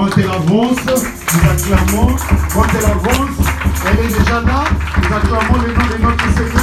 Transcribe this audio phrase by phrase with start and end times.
[0.00, 2.16] Quand elle avance, nous acclamons.
[2.54, 3.36] Quand elle avance,
[3.86, 4.64] elle est déjà là,
[4.96, 6.59] nous acclamons le nom de notre Seigneur.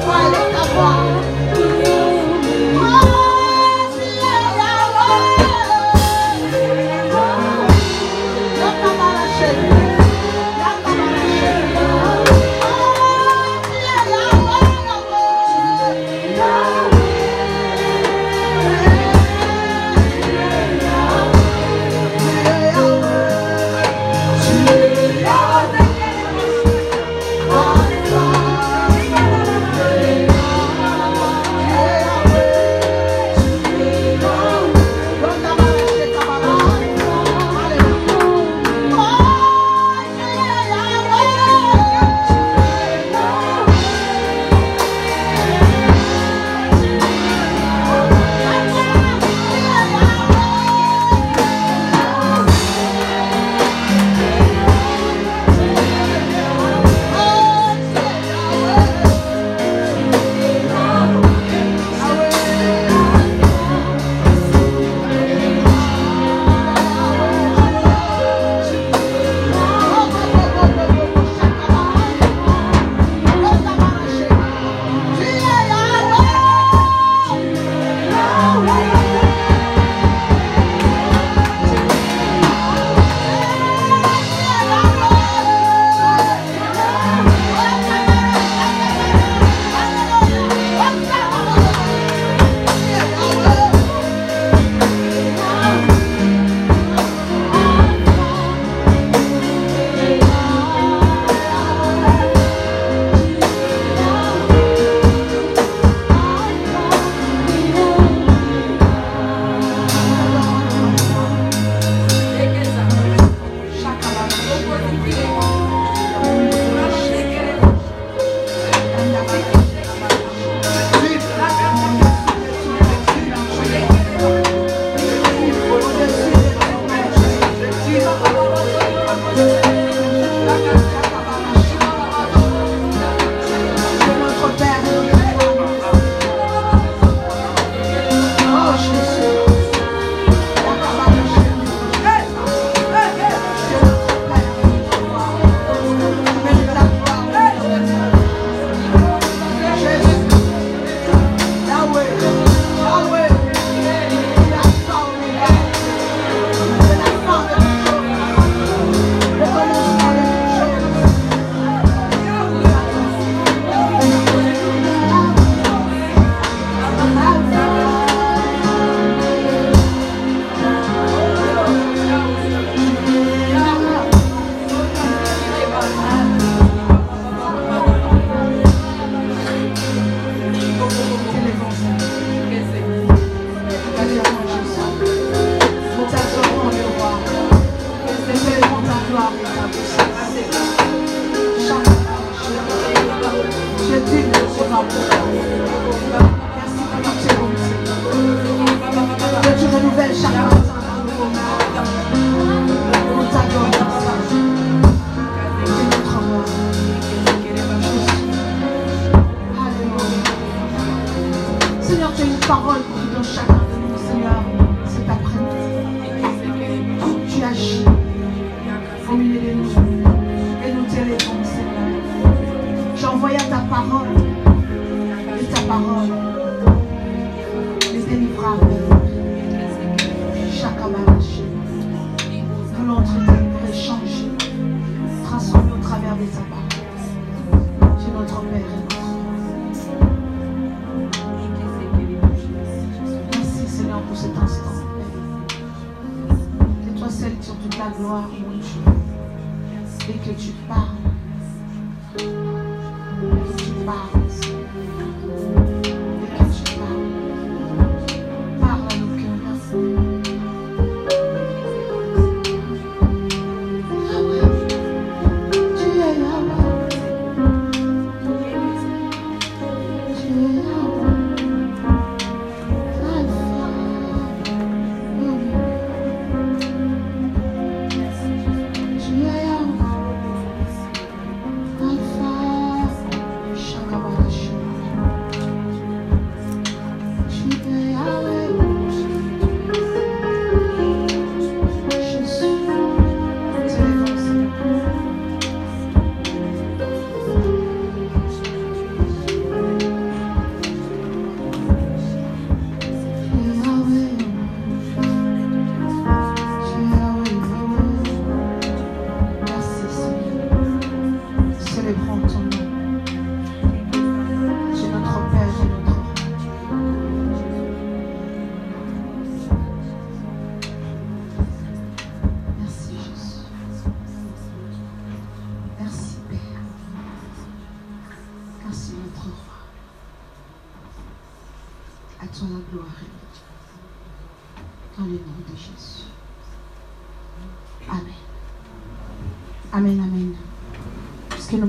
[0.00, 1.09] 快乐的光。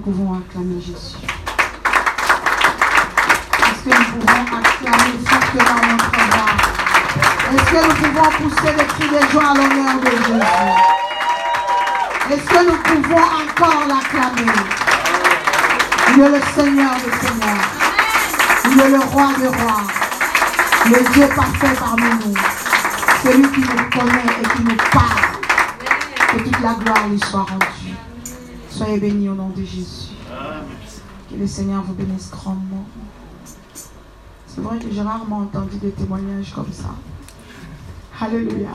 [0.01, 1.17] Pouvons acclamer Jésus
[3.59, 6.47] Est-ce que nous pouvons acclamer fortement notre roi?
[7.53, 10.41] Est-ce que nous pouvons pousser des cris de joie à l'honneur de Jésus?
[12.31, 14.51] Est-ce que nous pouvons encore l'acclamer?
[16.13, 17.67] Il est le Seigneur des Seigneurs.
[18.71, 19.83] Il est le roi des rois.
[20.85, 22.37] Le Dieu parfait parmi nous.
[23.23, 25.21] Celui qui nous connaît et qui nous parle.
[26.31, 27.80] Que toute la gloire lui soit rendue.
[28.97, 30.11] Bénis au nom de Jésus.
[31.29, 32.85] Que le Seigneur vous bénisse grandement.
[34.47, 36.93] C'est vrai que j'ai rarement entendu des témoignages comme ça.
[38.19, 38.69] Alléluia.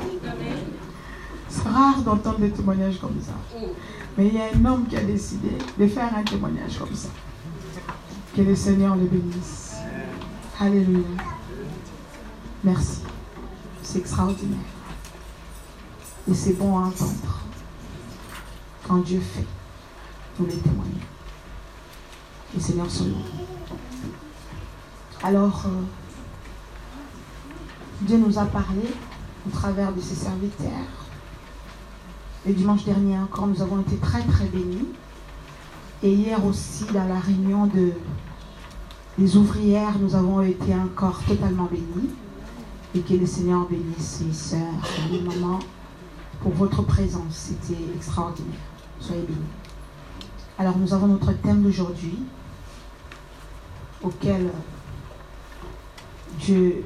[1.48, 3.34] C'est rare d'entendre des témoignages comme ça.
[4.16, 7.08] Mais il y a un homme qui a décidé de faire un témoignage comme ça.
[8.34, 9.74] Que le Seigneur le bénisse.
[10.58, 11.04] Alléluia.
[12.64, 13.02] Merci.
[13.82, 14.58] C'est extraordinaire.
[16.28, 17.42] Et c'est bon à entendre.
[18.88, 19.46] Quand Dieu fait,
[20.38, 20.90] nous les témoignons.
[22.54, 23.16] Le Seigneur soit loué.
[25.22, 25.82] Alors, euh,
[28.02, 28.82] Dieu nous a parlé
[29.46, 30.70] au travers de ses serviteurs.
[32.46, 34.88] Le dimanche dernier encore, nous avons été très très bénis.
[36.02, 37.92] Et hier aussi, dans la réunion de,
[39.18, 42.10] des ouvrières, nous avons été encore totalement bénis.
[42.94, 44.60] Et que le Seigneur bénisse les sœurs
[45.10, 45.58] les mamans
[46.42, 47.32] pour votre présence.
[47.32, 48.60] C'était extraordinaire.
[49.00, 49.65] Soyez bénis.
[50.58, 52.18] Alors nous avons notre thème d'aujourd'hui
[54.02, 54.50] auquel
[56.38, 56.84] Dieu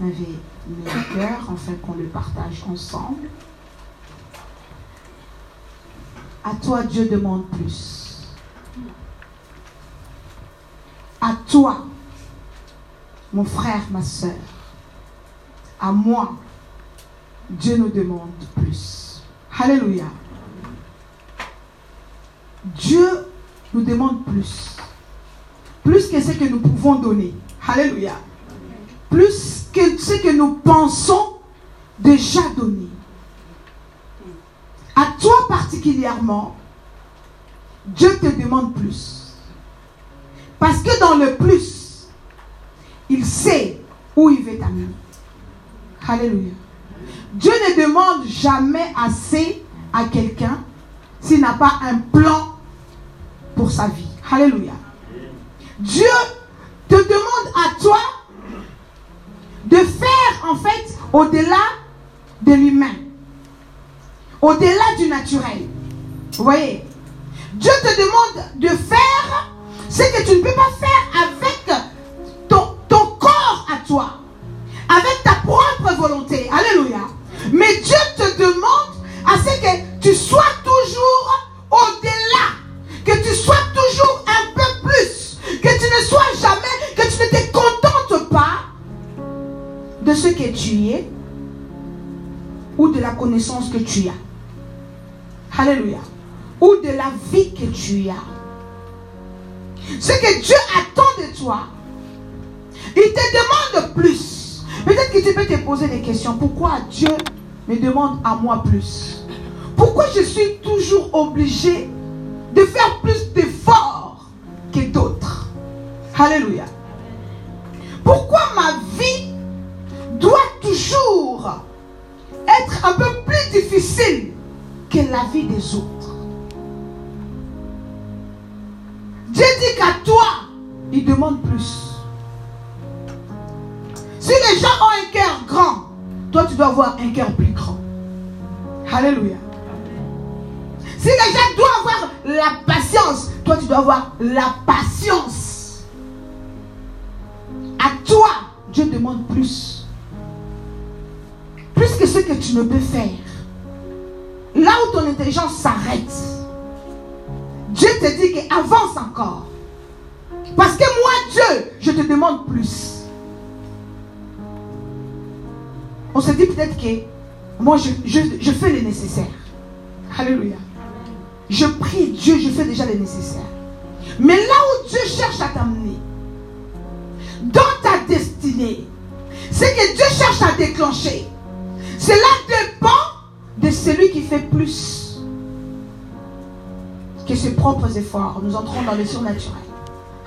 [0.00, 3.28] avait mis au cœur afin qu'on le partage ensemble.
[6.44, 8.28] À toi Dieu demande plus.
[11.20, 11.86] À toi,
[13.32, 14.32] mon frère, ma soeur,
[15.80, 16.32] à moi,
[17.48, 19.22] Dieu nous demande plus.
[19.56, 20.06] Alléluia.
[22.64, 23.26] Dieu
[23.74, 24.76] nous demande plus.
[25.82, 27.34] Plus que ce que nous pouvons donner.
[27.66, 28.12] Alléluia.
[29.10, 31.36] Plus que ce que nous pensons
[31.98, 32.88] déjà donner.
[34.94, 36.56] À toi particulièrement,
[37.86, 39.34] Dieu te demande plus.
[40.58, 42.08] Parce que dans le plus,
[43.08, 43.80] il sait
[44.14, 44.88] où il veut t'amener.
[46.06, 46.52] Alléluia.
[47.34, 50.62] Dieu ne demande jamais assez à quelqu'un
[51.20, 52.51] s'il n'a pas un plan
[53.70, 54.06] sa vie.
[54.30, 54.72] Alléluia.
[55.78, 56.06] Dieu
[56.88, 57.98] te demande à toi
[59.66, 61.62] de faire en fait au-delà
[62.42, 62.94] de l'humain,
[64.40, 65.68] au-delà du naturel.
[66.32, 66.84] Vous voyez?
[67.54, 69.52] Dieu te demande de faire
[69.88, 71.82] ce que tu ne peux pas faire avec
[72.48, 74.18] ton, ton corps à toi,
[74.88, 76.50] avec ta propre volonté.
[76.50, 77.00] Alléluia.
[77.52, 78.94] Mais Dieu te demande
[79.26, 82.21] à ce que tu sois toujours au-delà,
[83.32, 87.52] tu sois toujours un peu plus, que tu ne sois jamais, que tu ne te
[87.52, 88.64] contentes pas
[90.02, 91.08] de ce que tu es
[92.76, 95.58] ou de la connaissance que tu as.
[95.58, 95.98] Alléluia.
[96.60, 98.24] Ou de la vie que tu as.
[99.98, 101.60] Ce que Dieu attend de toi,
[102.94, 104.62] il te demande plus.
[104.84, 106.36] Peut-être que tu peux te poser des questions.
[106.36, 107.10] Pourquoi Dieu
[107.66, 109.24] me demande à moi plus?
[109.76, 111.88] Pourquoi je suis toujours obligé
[112.54, 114.26] de faire plus d'efforts
[114.72, 115.42] que d'autres
[116.22, 116.64] Alléluia.
[118.04, 119.32] Pourquoi ma vie
[120.20, 121.64] doit toujours
[122.46, 124.32] être un peu plus difficile
[124.88, 126.14] que la vie des autres?
[129.30, 130.22] Dieu dit qu'à toi,
[130.92, 131.96] il demande plus.
[134.20, 135.88] Si les gens ont un cœur grand,
[136.30, 137.78] toi tu dois avoir un cœur plus grand.
[138.92, 139.36] Alléluia.
[140.98, 145.82] Si les gens doivent avoir la patience, toi tu dois avoir la patience.
[147.78, 148.28] À toi,
[148.72, 149.86] Dieu demande plus.
[151.74, 153.10] Plus que ce que tu ne peux faire.
[154.54, 156.12] Là où ton intelligence s'arrête,
[157.70, 159.46] Dieu te dit qu'avance encore.
[160.56, 162.92] Parce que moi, Dieu, je te demande plus.
[166.14, 167.02] On se dit peut-être que
[167.58, 169.24] moi, je, je, fais le nécessaire.
[170.18, 170.56] Alléluia.
[171.52, 173.42] Je prie Dieu, je fais déjà le nécessaire.
[174.18, 175.98] Mais là où Dieu cherche à t'amener,
[177.42, 178.86] dans ta destinée,
[179.50, 181.26] c'est que Dieu cherche à déclencher.
[181.98, 182.16] Cela
[182.48, 182.88] dépend
[183.58, 185.20] de celui qui fait plus
[187.28, 188.40] que ses propres efforts.
[188.42, 189.62] Nous entrons dans le surnaturel.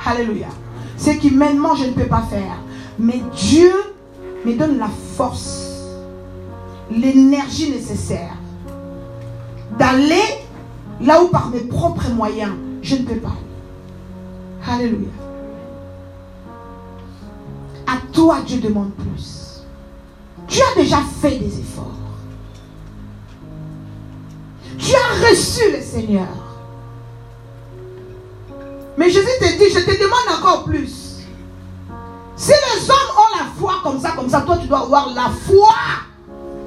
[0.05, 0.50] Alléluia.
[0.96, 2.60] Ce qui maintenant je ne peux pas faire.
[3.00, 3.74] Mais Dieu
[4.46, 5.88] me donne la force,
[6.91, 8.34] l'énergie nécessaire
[9.79, 10.45] d'aller
[11.02, 13.36] là où par mes propres moyens je ne peux pas.
[14.68, 15.10] Alléluia.
[17.88, 19.64] À toi Dieu demande plus.
[20.48, 21.86] Tu as déjà fait des efforts.
[24.78, 26.28] Tu as reçu le Seigneur.
[28.98, 31.06] Mais Jésus te dit, je te demande encore plus.
[32.36, 35.30] Si les hommes ont la foi comme ça, comme ça, toi tu dois avoir la
[35.30, 35.74] foi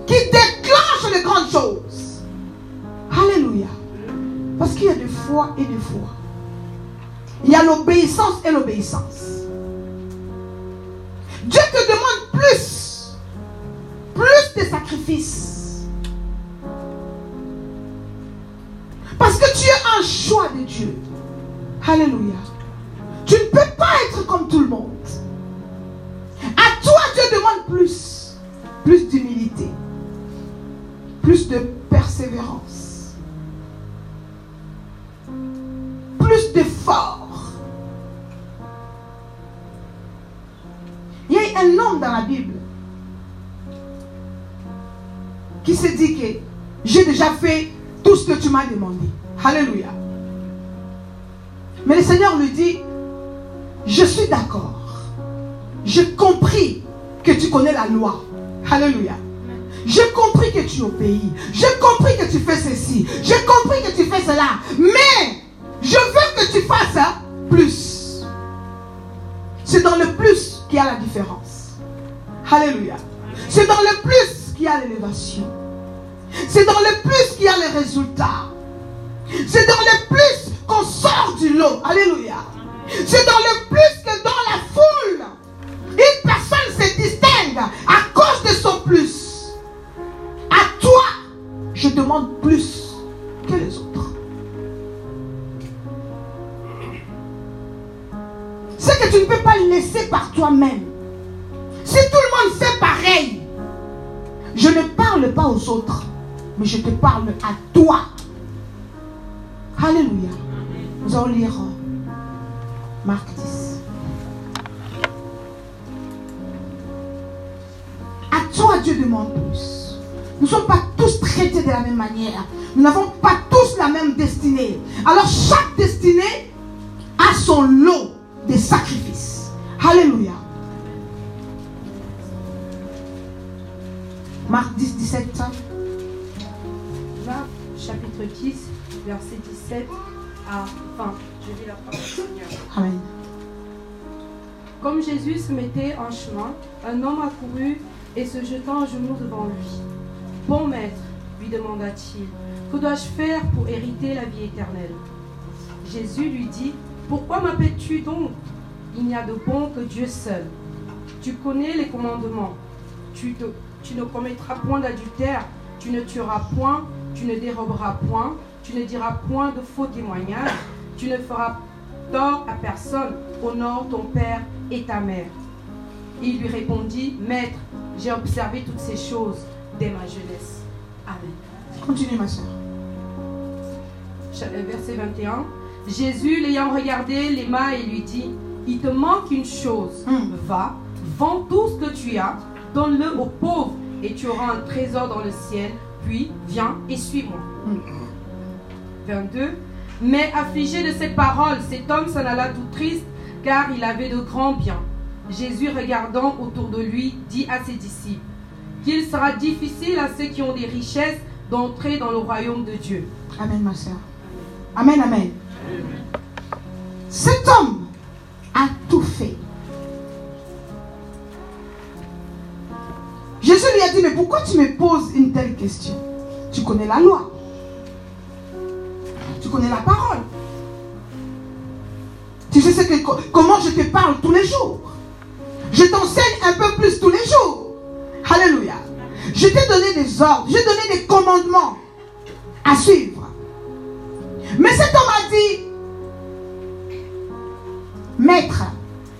[0.06, 2.22] qui déclenche les grandes choses.
[3.10, 3.66] Alléluia.
[4.58, 6.08] Parce qu'il y a de foi et de foi.
[7.44, 9.44] Il y a l'obéissance et l'obéissance.
[11.44, 13.16] Dieu te demande plus.
[14.14, 15.86] Plus de sacrifices.
[19.16, 20.96] Parce que tu es un choix de Dieu.
[21.86, 22.34] Alléluia.
[23.24, 24.90] Tu ne peux pas être comme tout le monde.
[26.56, 28.34] À toi, Dieu demande plus.
[28.84, 29.68] Plus d'humilité.
[31.22, 31.58] Plus de
[31.90, 32.77] persévérance.
[36.28, 37.26] Plus d'effort.
[41.30, 42.52] Il y a un homme dans la Bible
[45.64, 46.38] qui s'est dit que
[46.84, 47.68] j'ai déjà fait
[48.04, 49.08] tout ce que tu m'as demandé.
[49.42, 49.86] Alléluia.
[51.86, 52.80] Mais le Seigneur lui dit,
[53.86, 54.80] je suis d'accord.
[55.86, 56.82] J'ai compris
[57.24, 58.22] que tu connais la loi.
[58.70, 59.14] Alléluia.
[59.86, 61.32] J'ai compris que tu obéis.
[61.54, 63.06] J'ai compris que tu fais ceci.
[63.22, 64.58] J'ai compris que tu fais cela.
[64.78, 65.37] Mais
[65.82, 67.14] je veux que tu fasses
[67.50, 68.24] plus.
[69.64, 71.74] C'est dans le plus qu'il y a la différence.
[72.50, 72.96] Alléluia.
[73.48, 75.46] C'est dans le plus qu'il y a l'élévation.
[76.48, 78.48] C'est dans le plus qu'il y a les résultats.
[79.46, 81.80] C'est dans le plus qu'on sort du lot.
[81.84, 82.36] Alléluia.
[82.88, 85.26] C'est dans le plus que dans la foule,
[85.92, 89.52] une personne se distingue à cause de son plus.
[90.50, 91.04] À toi,
[91.74, 92.94] je demande plus
[93.46, 93.87] que les autres.
[99.10, 100.82] Tu ne peux pas laisser par toi-même.
[101.84, 103.40] Si tout le monde fait pareil,
[104.54, 106.04] je ne parle pas aux autres,
[106.58, 108.00] mais je te parle à toi.
[109.82, 110.30] Alléluia.
[111.04, 112.06] Nous allons lire euh,
[113.06, 113.80] Marc 10.
[118.30, 119.96] À toi, Dieu demande plus.
[120.40, 122.44] Nous ne sommes pas tous traités de la même manière.
[122.76, 124.78] Nous n'avons pas tous la même destinée.
[125.06, 126.52] Alors chaque destinée
[127.18, 128.17] a son lot
[128.48, 129.50] des sacrifices.
[129.86, 130.32] Alléluia.
[134.48, 135.38] Marc 10, 17.
[137.26, 138.56] Marc chapitre 10,
[139.06, 139.36] verset
[139.68, 139.86] 17
[140.50, 140.64] à
[140.96, 141.14] 20.
[141.42, 142.48] Je lis la parole du Seigneur.
[142.76, 142.98] Amen.
[144.82, 146.52] Comme Jésus se mettait en chemin,
[146.86, 147.78] un homme accourut
[148.16, 149.68] et se jetant à genoux devant lui.
[150.48, 150.96] Bon maître,
[151.40, 152.26] lui demanda-t-il,
[152.72, 154.94] que dois-je faire pour hériter la vie éternelle?
[155.92, 156.72] Jésus lui dit,
[157.08, 158.30] pourquoi m'appelles-tu donc?
[158.96, 160.44] Il n'y a de bon que Dieu seul.
[161.22, 162.54] Tu connais les commandements.
[163.14, 163.44] Tu, te-
[163.82, 165.44] tu ne commettras point d'adultère,
[165.78, 170.50] tu ne tueras point, tu ne déroberas point, tu ne diras point de faux témoignages,
[170.96, 171.56] tu ne feras
[172.12, 174.40] tort à personne, honore ton père
[174.70, 175.26] et ta mère.
[176.22, 177.58] Il lui répondit, Maître,
[177.98, 179.38] j'ai observé toutes ces choses
[179.78, 180.62] dès ma jeunesse.
[181.06, 181.30] Amen.
[181.86, 182.44] Continue, ma soeur.
[184.42, 185.44] Euh, Verset 21.
[185.88, 188.30] Jésus, l'ayant regardé, l'aima et lui dit,
[188.66, 190.04] Il te manque une chose.
[190.06, 190.34] Hmm.
[190.46, 190.74] Va,
[191.16, 192.36] vends tout ce que tu as,
[192.74, 195.70] donne-le aux pauvres, et tu auras un trésor dans le ciel.
[196.06, 197.38] Puis, viens et suis-moi.
[199.08, 199.50] 22.
[200.02, 203.04] Mais affligé de ces paroles, cet homme s'en alla tout triste,
[203.42, 204.80] car il avait de grands biens.
[205.30, 208.20] Jésus, regardant autour de lui, dit à ses disciples
[208.84, 211.18] qu'il sera difficile à ceux qui ont des richesses
[211.50, 213.06] d'entrer dans le royaume de Dieu.
[213.38, 213.96] Amen, ma soeur.
[214.76, 215.30] Amen, amen.
[217.08, 217.86] Cet homme
[218.54, 219.34] a tout fait.
[223.40, 225.94] Jésus lui a dit, mais pourquoi tu me poses une telle question?
[226.52, 227.30] Tu connais la loi.
[229.40, 230.18] Tu connais la parole.
[232.52, 234.80] Tu sais que, comment je te parle tous les jours.
[235.72, 237.74] Je t'enseigne un peu plus tous les jours.
[238.28, 238.74] Alléluia.
[239.34, 241.76] Je t'ai donné des ordres, j'ai donné des commandements
[242.64, 243.17] à suivre.
[244.58, 245.64] Mais cet homme a dit,
[248.18, 248.64] Maître,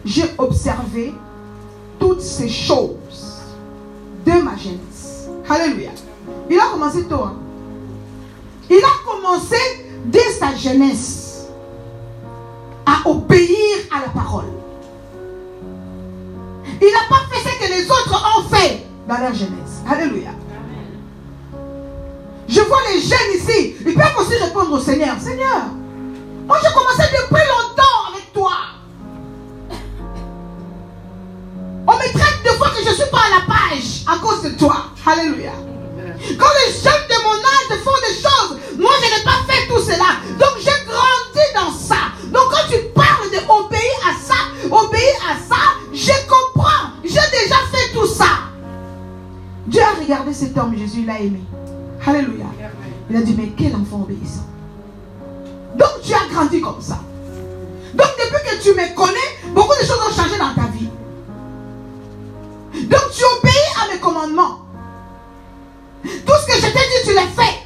[0.05, 1.15] j'ai observé
[2.01, 3.43] toutes ces choses
[4.27, 5.29] de ma jeunesse.
[5.49, 5.91] Alléluia.
[6.51, 7.23] Il a commencé tôt.
[7.23, 7.37] hein.
[8.71, 9.57] Il a commencé
[10.07, 11.47] dès sa jeunesse
[12.85, 14.45] à obéir à la parole.
[16.81, 19.83] Il n'a pas fait ce que les autres ont fait dans leur jeunesse.
[19.89, 20.31] Alléluia.
[22.49, 23.77] Je vois les jeunes ici.
[23.87, 25.17] Ils peuvent aussi répondre au Seigneur.
[25.21, 25.67] Seigneur,
[26.47, 28.53] moi j'ai commencé depuis longtemps avec toi.
[31.87, 34.43] On me traite de fois que je ne suis pas à la page à cause
[34.43, 34.77] de toi.
[35.07, 35.53] Alléluia.
[36.39, 39.81] Quand les jeunes de mon âge font des choses, moi je n'ai pas fait tout
[39.81, 40.17] cela.
[40.39, 42.13] Donc j'ai grandi dans ça.
[42.33, 44.35] Donc quand tu parles de obéir à ça,
[44.65, 46.93] obéir à ça, je comprends.
[47.05, 48.49] J'ai déjà fait tout ça.
[49.67, 51.41] Dieu a regardé cet homme, Jésus l'a aimé.
[52.07, 52.47] Alléluia.
[53.11, 54.47] Il a dit, mais quel enfant obéissant.
[55.77, 57.01] Donc tu as grandi comme ça.
[57.95, 60.89] Donc depuis que tu me connais, beaucoup de choses ont changé dans ta vie.
[62.87, 64.61] Donc tu obéis à mes commandements.
[66.03, 67.59] Tout ce que je t'ai dit, tu l'as fait.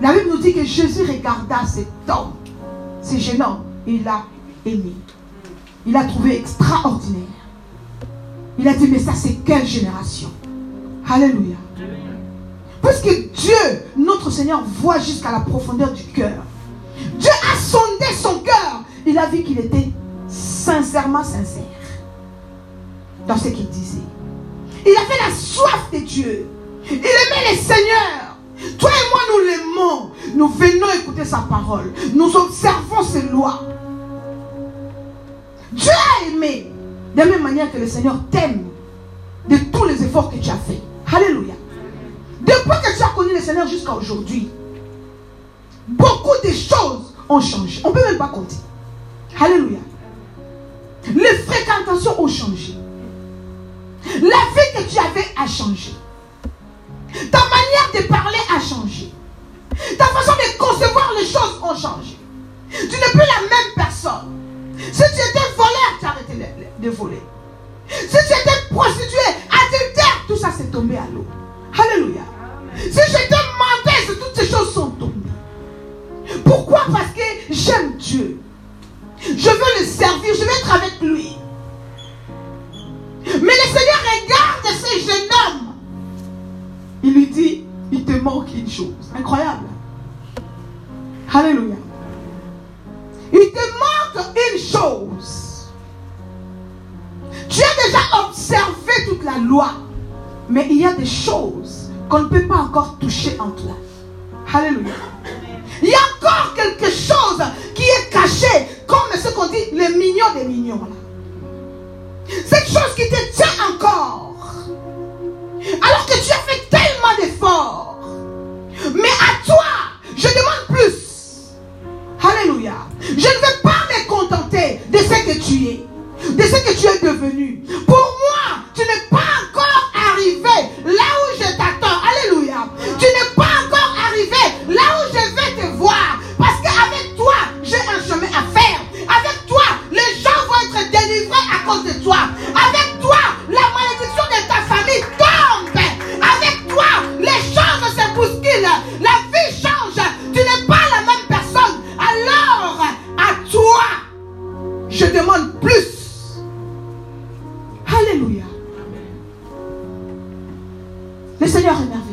[0.00, 2.34] La Bible nous dit que Jésus regarda cet homme,
[3.02, 4.22] ce jeune homme, et il l'a
[4.64, 4.92] aimé.
[5.86, 7.22] Il l'a trouvé extraordinaire.
[8.58, 10.30] Il a dit, mais ça c'est quelle génération
[11.08, 11.56] Alléluia.
[12.82, 16.42] Puisque Dieu, notre Seigneur, voit jusqu'à la profondeur du cœur.
[17.18, 18.82] Dieu a sondé son cœur.
[19.06, 19.88] Il a vu qu'il était
[20.28, 21.62] sincèrement sincère
[23.26, 23.98] dans ce qu'il disait.
[24.84, 26.46] Il avait la soif de Dieu.
[26.90, 28.36] Il aimait le Seigneur.
[28.78, 30.10] Toi et moi, nous l'aimons.
[30.34, 31.92] Nous venons écouter sa parole.
[32.14, 33.62] Nous observons ses lois.
[35.72, 36.72] Dieu a aimé.
[37.14, 38.66] De la même manière que le Seigneur t'aime
[39.48, 40.80] de tous les efforts que tu as fait.
[41.14, 41.54] Alléluia.
[42.48, 44.48] Depuis que tu as connu le Seigneur jusqu'à aujourd'hui,
[45.86, 47.82] beaucoup de choses ont changé.
[47.84, 48.56] On ne peut même pas compter.
[49.38, 49.78] Alléluia.
[51.14, 52.74] Les fréquentations ont changé.
[54.04, 55.94] La vie que tu avais a changé.
[57.30, 59.12] Ta manière de parler a changé.
[59.98, 62.18] Ta façon de concevoir les choses ont changé.
[62.70, 64.38] Tu n'es plus la même personne.
[64.78, 66.32] Si tu étais voleur, tu as arrêté
[66.80, 67.22] de, voler.
[67.88, 71.26] Si tu étais prostituée, adultère, tout ça c'est tombé à l'eau.
[71.78, 72.22] Alléluia.
[72.78, 75.14] Si j'étais menteuse, toutes ces choses sont tombées.
[76.44, 76.82] Pourquoi?
[76.92, 78.40] Parce que j'aime Dieu.
[79.20, 81.36] Je veux le servir, je veux être avec lui.
[83.24, 85.74] Mais le Seigneur regarde ce jeune homme.
[87.02, 88.94] Il lui dit, il te manque une chose.
[89.16, 89.66] Incroyable.
[91.32, 91.76] Alléluia.
[93.32, 95.68] Il te manque une chose.
[97.48, 99.72] Tu as déjà observé toute la loi.
[100.48, 101.77] Mais il y a des choses
[102.08, 103.76] qu'on ne peut pas encore toucher en toi.
[104.52, 104.94] Alléluia.
[105.82, 107.42] Il y a encore quelque chose
[107.74, 110.88] qui est caché, comme ce qu'on dit, le mignon des mignons.
[112.46, 114.36] Cette chose qui te tient encore.
[115.82, 117.98] Alors que tu as fait tellement d'efforts.
[118.94, 119.64] Mais à toi,
[120.16, 120.94] je demande plus.
[122.22, 122.74] Alléluia.
[123.00, 125.86] Je ne veux pas me contenter de ce que tu es,
[126.30, 127.64] de ce que tu es devenu.
[127.86, 131.27] Pour moi, tu n'es pas encore arrivé là où
[141.36, 142.16] à cause de toi.
[142.48, 145.80] Avec toi, la malédiction de ta famille tombe.
[146.20, 146.84] Avec toi,
[147.18, 148.76] les choses se bousculent.
[149.00, 150.02] La vie change.
[150.32, 151.82] Tu n'es pas la même personne.
[151.98, 152.84] Alors,
[153.16, 153.84] à toi,
[154.88, 156.38] je demande plus.
[157.86, 158.44] Alléluia.
[161.40, 162.07] Le Seigneur est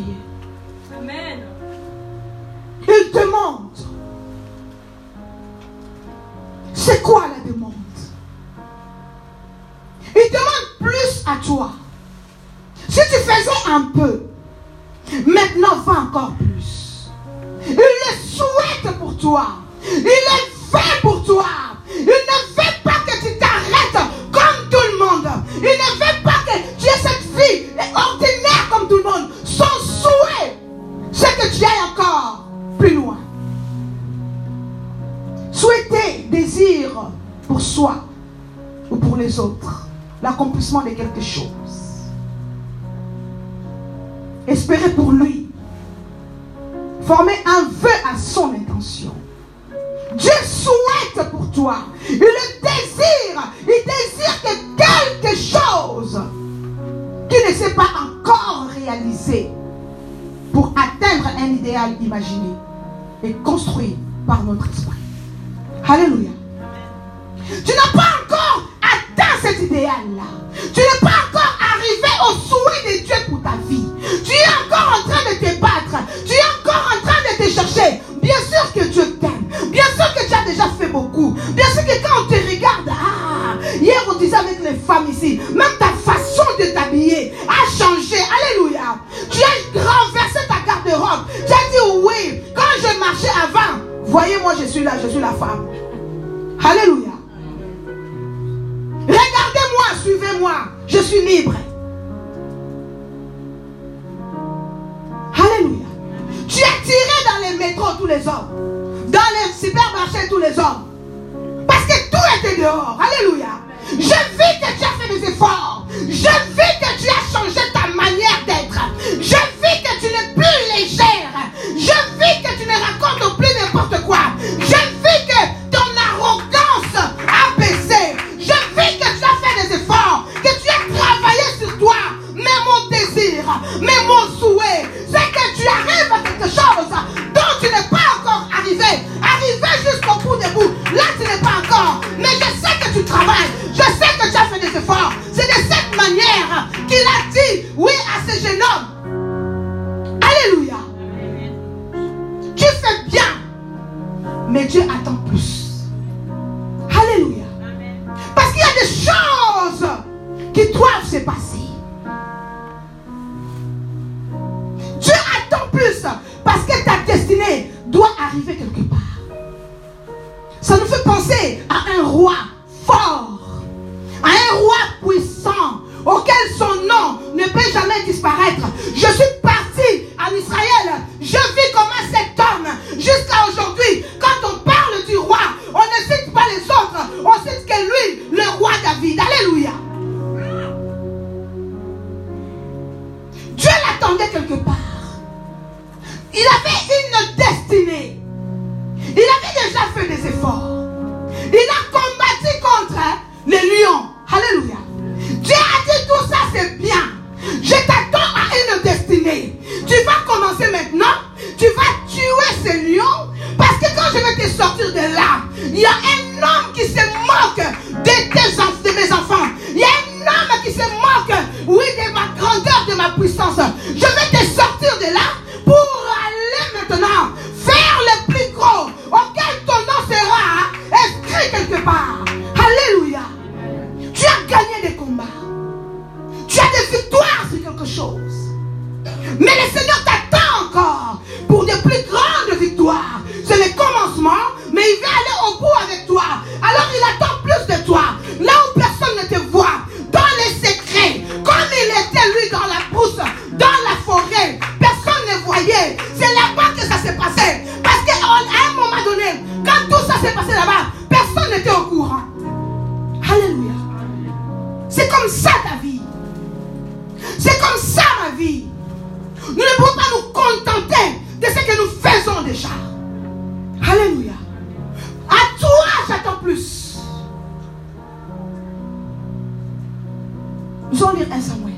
[280.91, 281.73] Nous allons lire un Samuel.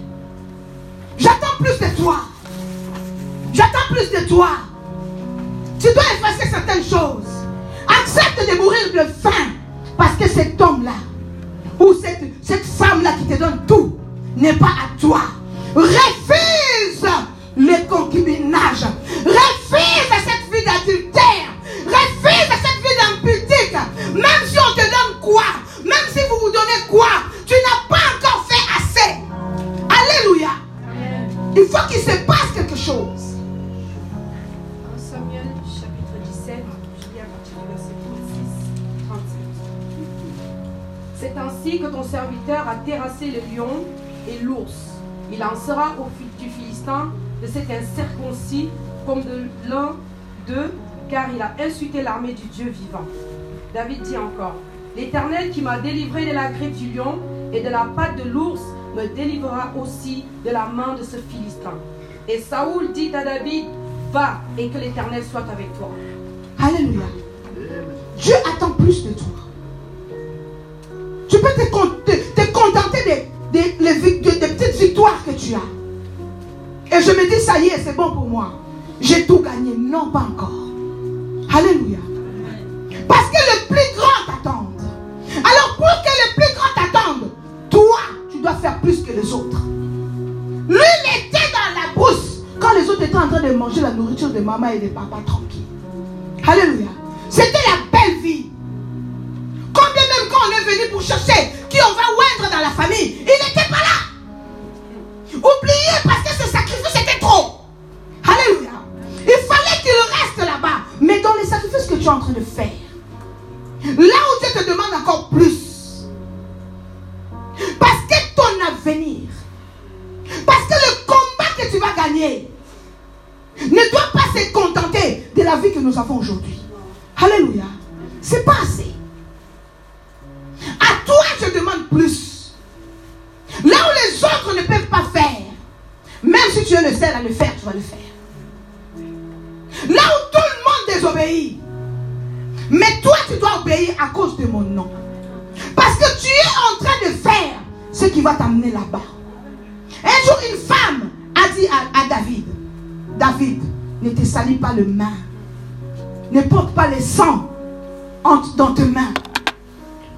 [1.17, 2.17] J'attends plus de toi.
[3.54, 4.50] J'attends plus de toi.
[5.80, 7.26] Tu dois effacer certaines choses.
[7.88, 9.52] Accepte de mourir de faim.
[9.98, 10.93] Parce que cet homme-là,
[11.80, 13.98] ou cette, cette femme-là qui te donne tout,
[14.36, 15.22] n'est pas à toi.
[15.76, 17.08] Refuse
[17.56, 18.86] le concubinage.
[19.26, 21.50] Refuse cette vie d'adultère.
[21.86, 23.74] Refuse cette vie d'impudique.
[24.13, 25.43] Même si on te donne quoi,
[25.84, 27.08] même si vous vous donnez quoi,
[31.97, 33.38] qu'il se passe quelque chose.
[34.95, 36.55] 1 Samuel chapitre 17,
[36.99, 39.23] je lis à partir du verset 36, 37.
[41.15, 43.86] C'est ainsi que ton serviteur a terrassé le lion
[44.29, 44.99] et l'ours.
[45.31, 48.69] Il en sera au fil du Philistin de cet incirconcis
[49.05, 49.95] comme de l'un
[50.47, 50.73] d'eux,
[51.10, 53.05] car il a insulté l'armée du Dieu vivant.
[53.73, 54.55] David dit encore,
[54.95, 57.19] L'Éternel qui m'a délivré de la griffe du lion
[57.53, 58.62] et de la patte de l'ours
[58.95, 61.73] me délivrera aussi de la main de ce Philistin.
[62.28, 63.65] Et Saoul dit à David,
[64.12, 65.89] Va et que l'Éternel soit avec toi.
[66.60, 67.06] Alléluia.
[68.17, 69.28] Dieu attend plus de toi.
[71.28, 76.95] Tu peux te, con- te- te contenter des petites victoires que tu as.
[76.97, 78.54] Et je me dis, ça y est, c'est bon pour moi.
[79.02, 79.76] J'ai tout gagné.
[79.78, 80.52] Non, pas encore.
[81.54, 81.97] Alléluia.
[83.08, 84.71] Parce que le plus grand t'attend.
[85.38, 87.30] Alors pour que le plus grand t'attende,
[87.69, 88.00] toi,
[88.38, 89.58] tu dois faire plus que les autres.
[90.69, 93.91] Lui, il était dans la brousse quand les autres étaient en train de manger la
[93.91, 95.65] nourriture de maman et de papa tranquille.
[96.45, 96.89] Alléluia.
[97.30, 98.52] C'était la belle vie.
[99.73, 103.17] Combien même quand on est venu pour chercher qui on va oindre dans la famille,
[103.21, 103.97] il n'était pas là.
[105.34, 107.62] Oubliez parce que ce sacrifice était trop.
[108.23, 108.71] Alléluia.
[109.23, 110.86] Il fallait qu'il reste là-bas.
[111.02, 112.71] Mais dans les sacrifices que tu es en train de faire,
[113.84, 115.66] là où Dieu te demande encore plus,
[122.17, 126.60] ne doit pas se contenter de la vie que nous avons aujourd'hui.
[127.15, 127.65] Alléluia.
[128.21, 128.93] C'est pas assez.
[130.80, 132.53] À toi, je demande plus.
[133.63, 135.41] Là où les autres ne peuvent pas faire,
[136.23, 137.97] même si tu es le seul à le faire, tu vas le faire.
[139.89, 141.60] Là où tout le monde désobéit,
[142.69, 144.91] mais toi, tu dois obéir à cause de mon nom.
[145.75, 147.53] Parce que tu es en train de faire
[147.91, 149.01] ce qui va t'amener là-bas.
[150.03, 151.10] Un jour, une femme
[151.65, 152.46] à, David,
[153.17, 153.62] David,
[154.02, 155.13] ne te salis pas le main.
[156.32, 157.50] Ne porte pas le sang
[158.24, 159.13] entre- dans tes mains.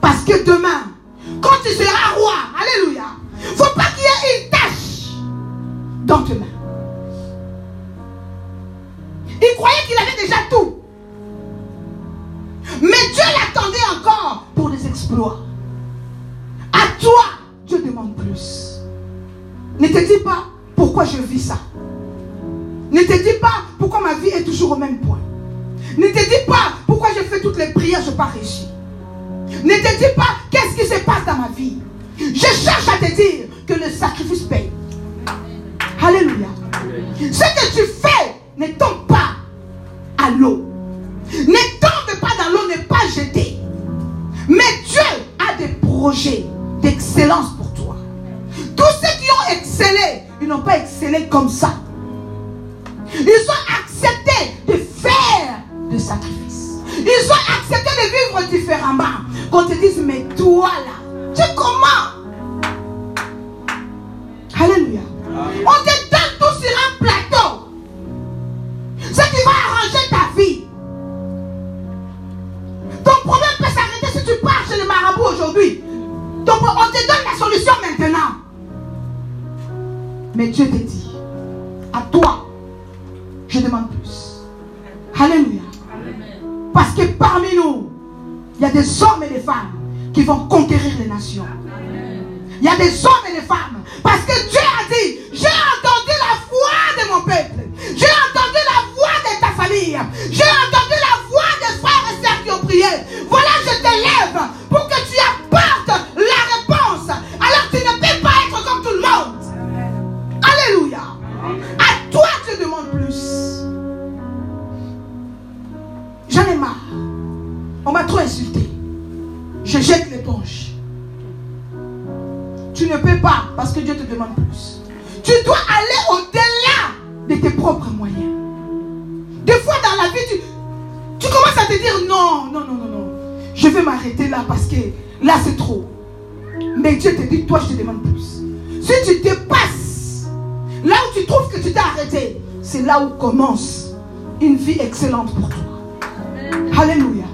[0.02, 0.84] Parce que demain,
[1.42, 3.04] quand tu seras roi, alléluia,
[3.56, 5.14] faut pas qu'il y ait une tache
[6.06, 6.46] dans tes mains.
[9.42, 10.76] Il croyait qu'il avait déjà tout.
[12.82, 15.40] Mais Dieu l'attendait encore pour des exploits.
[16.74, 17.24] À toi,
[17.68, 18.80] Dieu demande plus.
[19.80, 20.46] Ne te dis pas
[21.00, 21.58] pourquoi je vis ça?
[22.92, 25.20] Ne te dis pas pourquoi ma vie est toujours au même point.
[25.98, 28.30] Ne te dis pas pourquoi je fais toutes les prières, je n'ai pas.
[29.64, 31.78] Ne te dis pas qu'est-ce qui se passe dans ma vie.
[32.18, 34.70] Je cherche à te dire que le sacrifice paye.
[36.02, 36.48] Alléluia.
[37.18, 39.38] Ce que tu fais ne tombe pas
[40.18, 40.66] à l'eau.
[41.32, 43.58] Ne tombe pas dans l'eau, n'est pas jeté.
[44.50, 45.00] Mais Dieu
[45.40, 46.44] a des projets
[46.82, 47.52] d'excellence
[51.30, 51.74] comme ça.
[53.14, 56.78] Ils ont accepté de faire des sacrifices.
[57.00, 59.26] Ils ont accepté de vivre différemment.
[59.52, 61.86] Qu'on te dise, mais toi là, tu es comment
[64.60, 65.00] Alléluia.
[65.66, 65.99] On te
[80.40, 81.12] Mais Dieu te dit,
[81.92, 82.48] à toi,
[83.50, 84.40] je demande plus.
[85.22, 85.60] Alléluia.
[86.74, 87.92] Parce que parmi nous,
[88.56, 89.74] il y a des hommes et des femmes
[90.14, 91.46] qui vont conquérir les nations.
[92.62, 93.84] Il y a des hommes et des femmes.
[94.02, 97.68] Parce que Dieu a dit, j'ai entendu la voix de mon peuple.
[97.98, 100.00] J'ai entendu la voix de ta famille.
[100.32, 102.86] J'ai entendu la voix des frères et sœurs qui ont prié.
[103.30, 104.59] Voilà, je t'élève pour
[117.90, 118.70] On m'a trop insulté.
[119.66, 120.74] Je jette l'éponge.
[122.76, 124.82] Tu ne peux pas parce que Dieu te demande plus.
[125.24, 128.30] Tu dois aller au-delà de tes propres moyens.
[129.44, 130.40] Des fois dans la vie, tu,
[131.18, 133.08] tu commences à te dire non, non, non, non, non.
[133.56, 134.76] Je vais m'arrêter là parce que
[135.24, 135.84] là c'est trop.
[136.78, 138.44] Mais Dieu te dit, toi je te demande plus.
[138.84, 140.28] Si tu dépasses
[140.86, 143.96] là où tu trouves que tu t'es arrêté, c'est là où commence
[144.42, 145.69] une vie excellente pour toi.
[146.80, 147.26] Alléluia.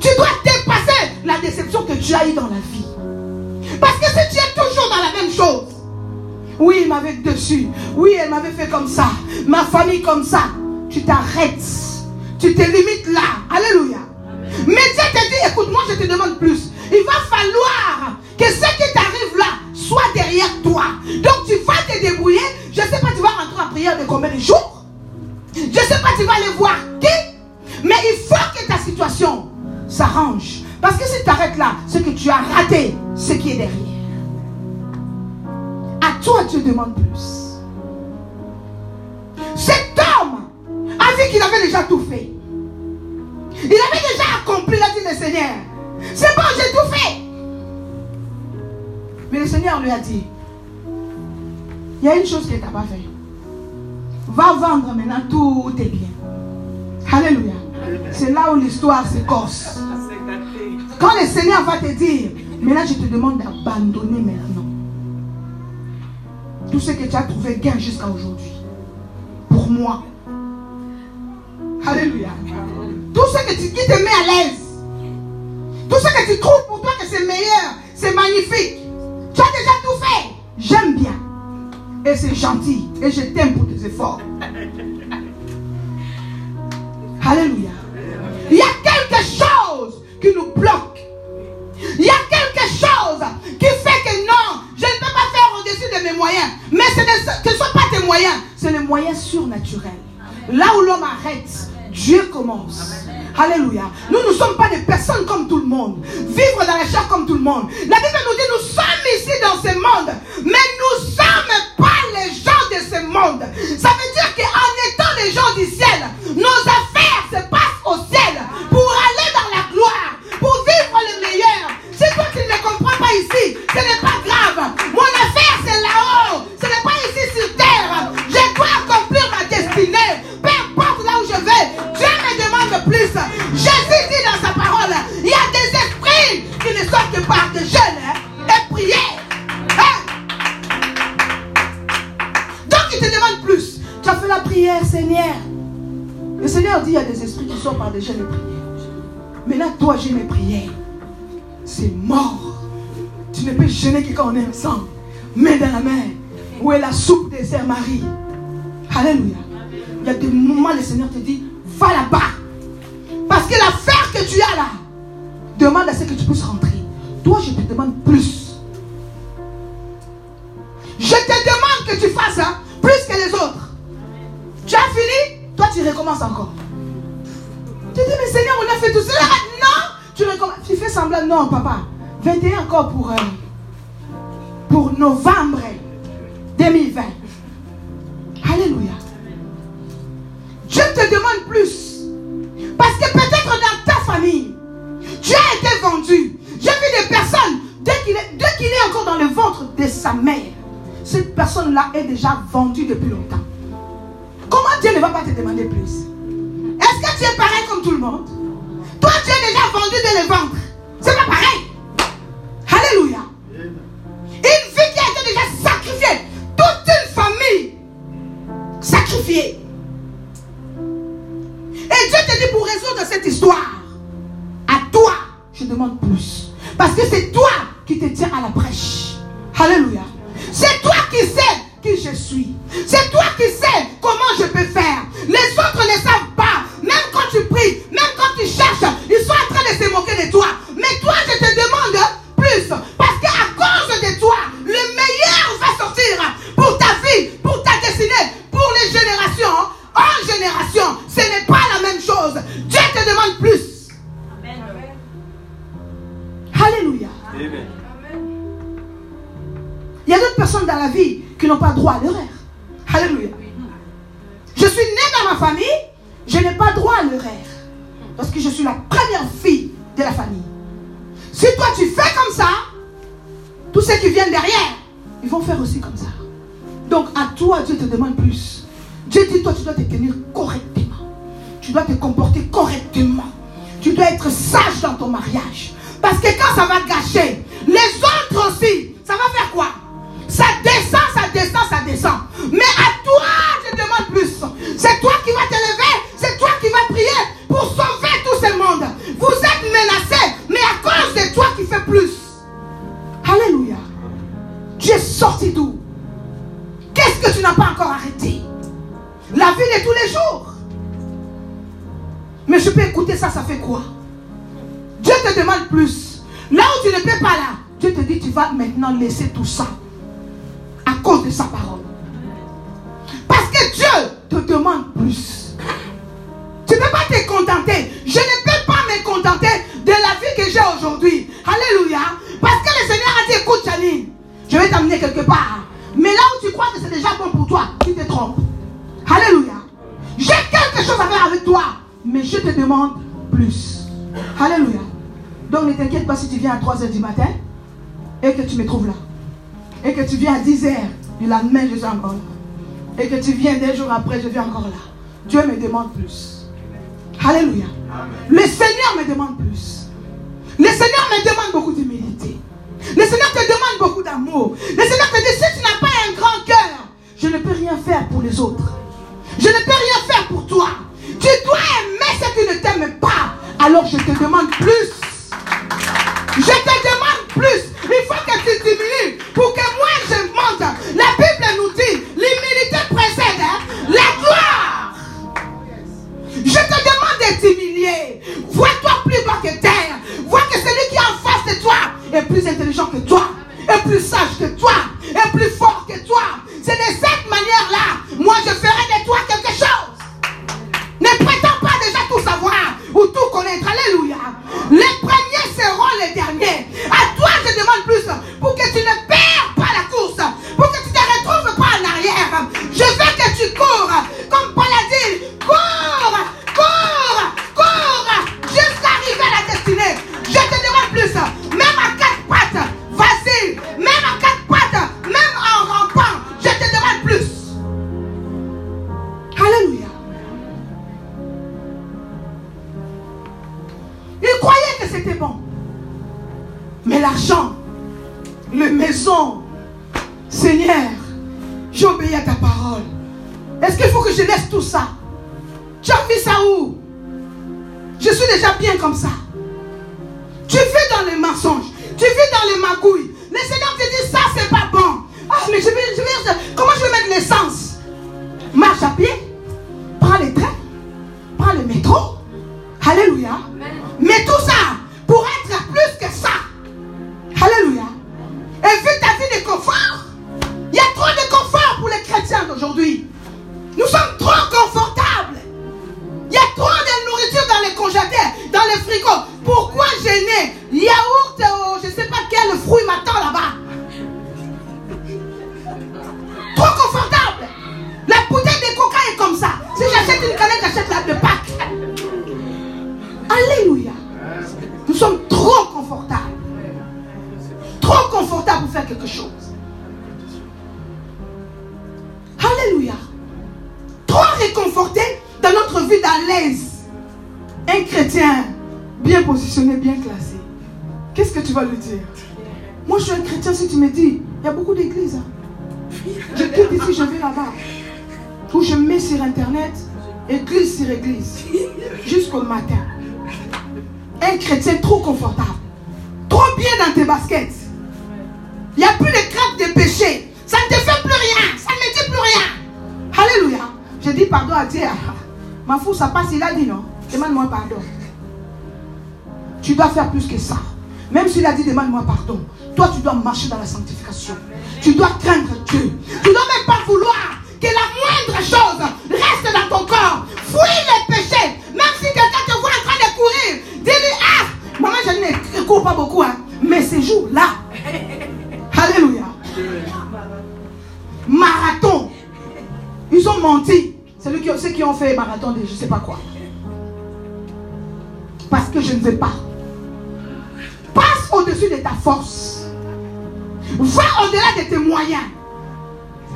[0.00, 2.84] Tu dois dépasser la déception que tu as eue dans la vie.
[3.80, 5.74] Parce que si tu es toujours dans la même chose,
[6.60, 9.06] oui, il m'avait dessus, oui, elle m'avait fait comme ça,
[9.48, 10.42] ma famille comme ça,
[10.88, 11.64] tu t'arrêtes.
[12.38, 13.22] Tu te limites là.
[13.50, 13.98] Alléluia.
[14.68, 16.70] Mais Dieu te dit, écoute, moi je te demande plus.
[16.92, 20.84] Il va falloir que ce qui t'arrive là soit derrière toi.
[21.24, 22.38] Donc tu vas te débrouiller.
[22.72, 24.84] Je ne sais pas, tu vas rentrer en prière de combien de jours?
[25.56, 27.29] Je ne sais pas, tu vas aller voir qui?
[27.84, 29.48] Mais il faut que ta situation
[29.88, 30.62] s'arrange.
[30.80, 33.90] Parce que si tu arrêtes là, c'est que tu as raté ce qui est derrière.
[36.00, 37.58] À toi, tu demandes plus.
[39.56, 40.44] Cet homme
[40.98, 42.30] a vu qu'il avait déjà tout fait.
[43.62, 45.50] Il avait déjà accompli la dit le Seigneur.
[46.14, 47.20] C'est bon, j'ai tout fait.
[49.30, 50.24] Mais le Seigneur lui a dit,
[52.02, 53.04] il y a une chose que tu pas fait.
[54.28, 56.09] Va vendre maintenant tous tes biens.
[57.12, 57.52] Alléluia.
[58.12, 59.80] C'est là où l'histoire se corse.
[60.98, 62.30] Quand le Seigneur va te dire,
[62.60, 64.64] maintenant je te demande d'abandonner maintenant.
[66.70, 68.52] Tout ce que tu as trouvé gain jusqu'à aujourd'hui.
[69.48, 70.02] Pour moi.
[71.86, 72.28] Alléluia.
[73.14, 74.60] Tout ce que tu, qui te met à l'aise.
[75.88, 78.78] Tout ce que tu trouves pour toi que c'est meilleur, c'est magnifique.
[79.34, 80.30] Tu as déjà tout fait.
[80.58, 81.14] J'aime bien.
[82.04, 82.88] Et c'est gentil.
[83.02, 84.20] Et je t'aime pour tes efforts.
[87.24, 87.70] Alléluia.
[88.50, 90.98] Il y a quelque chose qui nous bloque.
[91.98, 93.24] Il y a quelque chose
[93.58, 96.50] qui fait que non, je ne peux pas faire au-dessus de mes moyens.
[96.72, 99.92] Mais ce ne sont pas tes moyens, c'est les moyens surnaturels.
[100.50, 101.48] Là où l'homme arrête,
[101.92, 103.04] Dieu commence.
[103.36, 103.84] Alléluia.
[104.10, 106.04] Nous ne sommes pas des personnes comme tout le monde.
[106.04, 107.68] Vivre dans la chair comme tout le monde.
[107.88, 108.84] La Bible nous dit nous sommes
[109.16, 110.14] ici dans ce monde.
[110.44, 113.42] Mais nous ne sommes pas les gens de ce monde.
[113.78, 116.69] Ça veut dire qu'en étant les gens du ciel, nos
[157.70, 158.02] Marie
[158.96, 159.29] Alléluia.
[260.10, 262.26] Il y a d'autres personnes dans la vie qui n'ont pas droit à l'erreur.
[262.92, 263.28] Alléluia.
[264.56, 265.64] Je suis née dans ma famille,
[266.26, 267.30] je n'ai pas droit à l'erreur.
[268.16, 270.42] Parce que je suis la première fille de la famille.
[271.32, 272.48] Si toi tu fais comme ça,
[273.72, 274.74] tous ceux qui viennent derrière,
[275.22, 276.08] ils vont faire aussi comme ça.
[276.88, 278.64] Donc à toi, Dieu te demande plus.
[279.06, 281.06] Dieu dit, toi, tu dois te tenir correctement.
[281.60, 283.30] Tu dois te comporter correctement.
[283.80, 285.72] Tu dois être sage dans ton mariage.
[286.02, 289.66] Parce que quand ça va gâcher, les autres aussi, ça va faire quoi?
[292.52, 293.26] Mais à toi,
[293.64, 294.36] je demande plus.
[294.76, 295.94] C'est toi qui vas t'élever.
[296.16, 297.08] C'est toi qui vas prier
[297.48, 298.88] pour sauver tout ce monde.
[299.18, 302.10] Vous êtes menacés, mais à cause de toi qui fais plus.
[303.24, 303.76] Alléluia.
[304.78, 305.78] Tu es sorti d'où?
[306.94, 308.40] Qu'est-ce que tu n'as pas encore arrêté?
[309.34, 310.46] La vie de tous les jours.
[312.46, 313.82] Mais je peux écouter ça, ça fait quoi?
[315.00, 316.22] Dieu te demande plus.
[316.50, 319.44] Là où tu ne peux pas là, Dieu te dit tu vas maintenant laisser tout
[319.44, 319.66] ça
[320.90, 321.80] à cause de sa parole.
[323.28, 325.54] Parce que Dieu te demande plus.
[326.66, 327.92] Tu ne peux pas te contenter.
[328.06, 331.30] Je ne peux pas me contenter de la vie que j'ai aujourd'hui.
[331.44, 332.00] Alléluia.
[332.40, 334.06] Parce que le Seigneur a dit, écoute Janine,
[334.48, 335.60] je vais t'amener quelque part.
[335.96, 338.38] Mais là où tu crois que c'est déjà bon pour toi, tu te trompes.
[339.08, 339.54] Alléluia.
[340.18, 341.62] J'ai quelque chose à faire avec toi,
[342.04, 342.92] mais je te demande
[343.32, 343.80] plus.
[344.38, 344.80] Alléluia.
[345.50, 347.28] Donc ne t'inquiète pas si tu viens à 3h du matin
[348.22, 348.92] et que tu me trouves là.
[349.84, 350.76] Et que tu viens à 10h
[351.20, 353.02] du lendemain, je suis encore là.
[353.02, 354.76] Et que tu viens des jours après, je viens encore là.
[355.26, 356.46] Dieu me demande plus.
[357.24, 357.66] Alléluia.
[358.28, 359.86] Le Seigneur me demande plus.
[360.58, 362.36] Le Seigneur me demande beaucoup d'humilité.
[362.96, 364.54] Le Seigneur te demande beaucoup d'amour.
[364.58, 367.76] Le Seigneur te dit, si tu n'as pas un grand cœur, je ne peux rien
[367.76, 368.72] faire pour les autres.
[369.38, 370.68] Je ne peux rien faire pour toi.
[371.06, 373.34] Tu dois aimer ce qui ne t'aime pas.
[373.58, 374.90] Alors je te demande plus.
[376.36, 377.69] Je te demande plus.
[377.92, 380.70] Il faut que tu diminues pour que moi je monte.
[380.94, 384.94] La Bible nous dit, l'humilité précède hein, la gloire.
[386.36, 388.20] Je te demande de t'humilier.
[388.50, 389.98] Vois-toi plus bas que terre.
[390.26, 391.74] Vois que celui qui est en face de toi
[392.12, 393.28] est plus intelligent que toi,
[393.68, 394.72] est plus sage que toi,
[395.10, 396.22] est plus fort que toi.
[396.62, 399.99] C'est de cette manière-là, moi je ferai de toi quelque chose.
[540.26, 540.56] Que ça.
[541.10, 542.40] Même s'il a dit demande-moi pardon.
[542.76, 544.36] Toi, tu dois marcher dans la sanctification.
[544.80, 545.92] Tu dois craindre Dieu.
[546.22, 547.14] Tu dois même pas vouloir
[547.60, 550.24] que la moindre chose reste dans ton corps.
[550.46, 551.56] Fuis les péchés.
[551.74, 554.46] Même si quelqu'un te voit en train de courir, dis-lui Ah,
[554.80, 557.48] maman, je ne cours pas beaucoup, hein, mais ces jours-là,
[558.80, 559.24] Alléluia.
[561.28, 562.10] Marathon.
[563.12, 563.96] Ils ont menti.
[564.18, 566.18] C'est ceux qui ont fait marathon de je ne sais pas quoi.
[568.48, 569.32] Parce que je ne veux pas.
[574.90, 575.22] Moyens.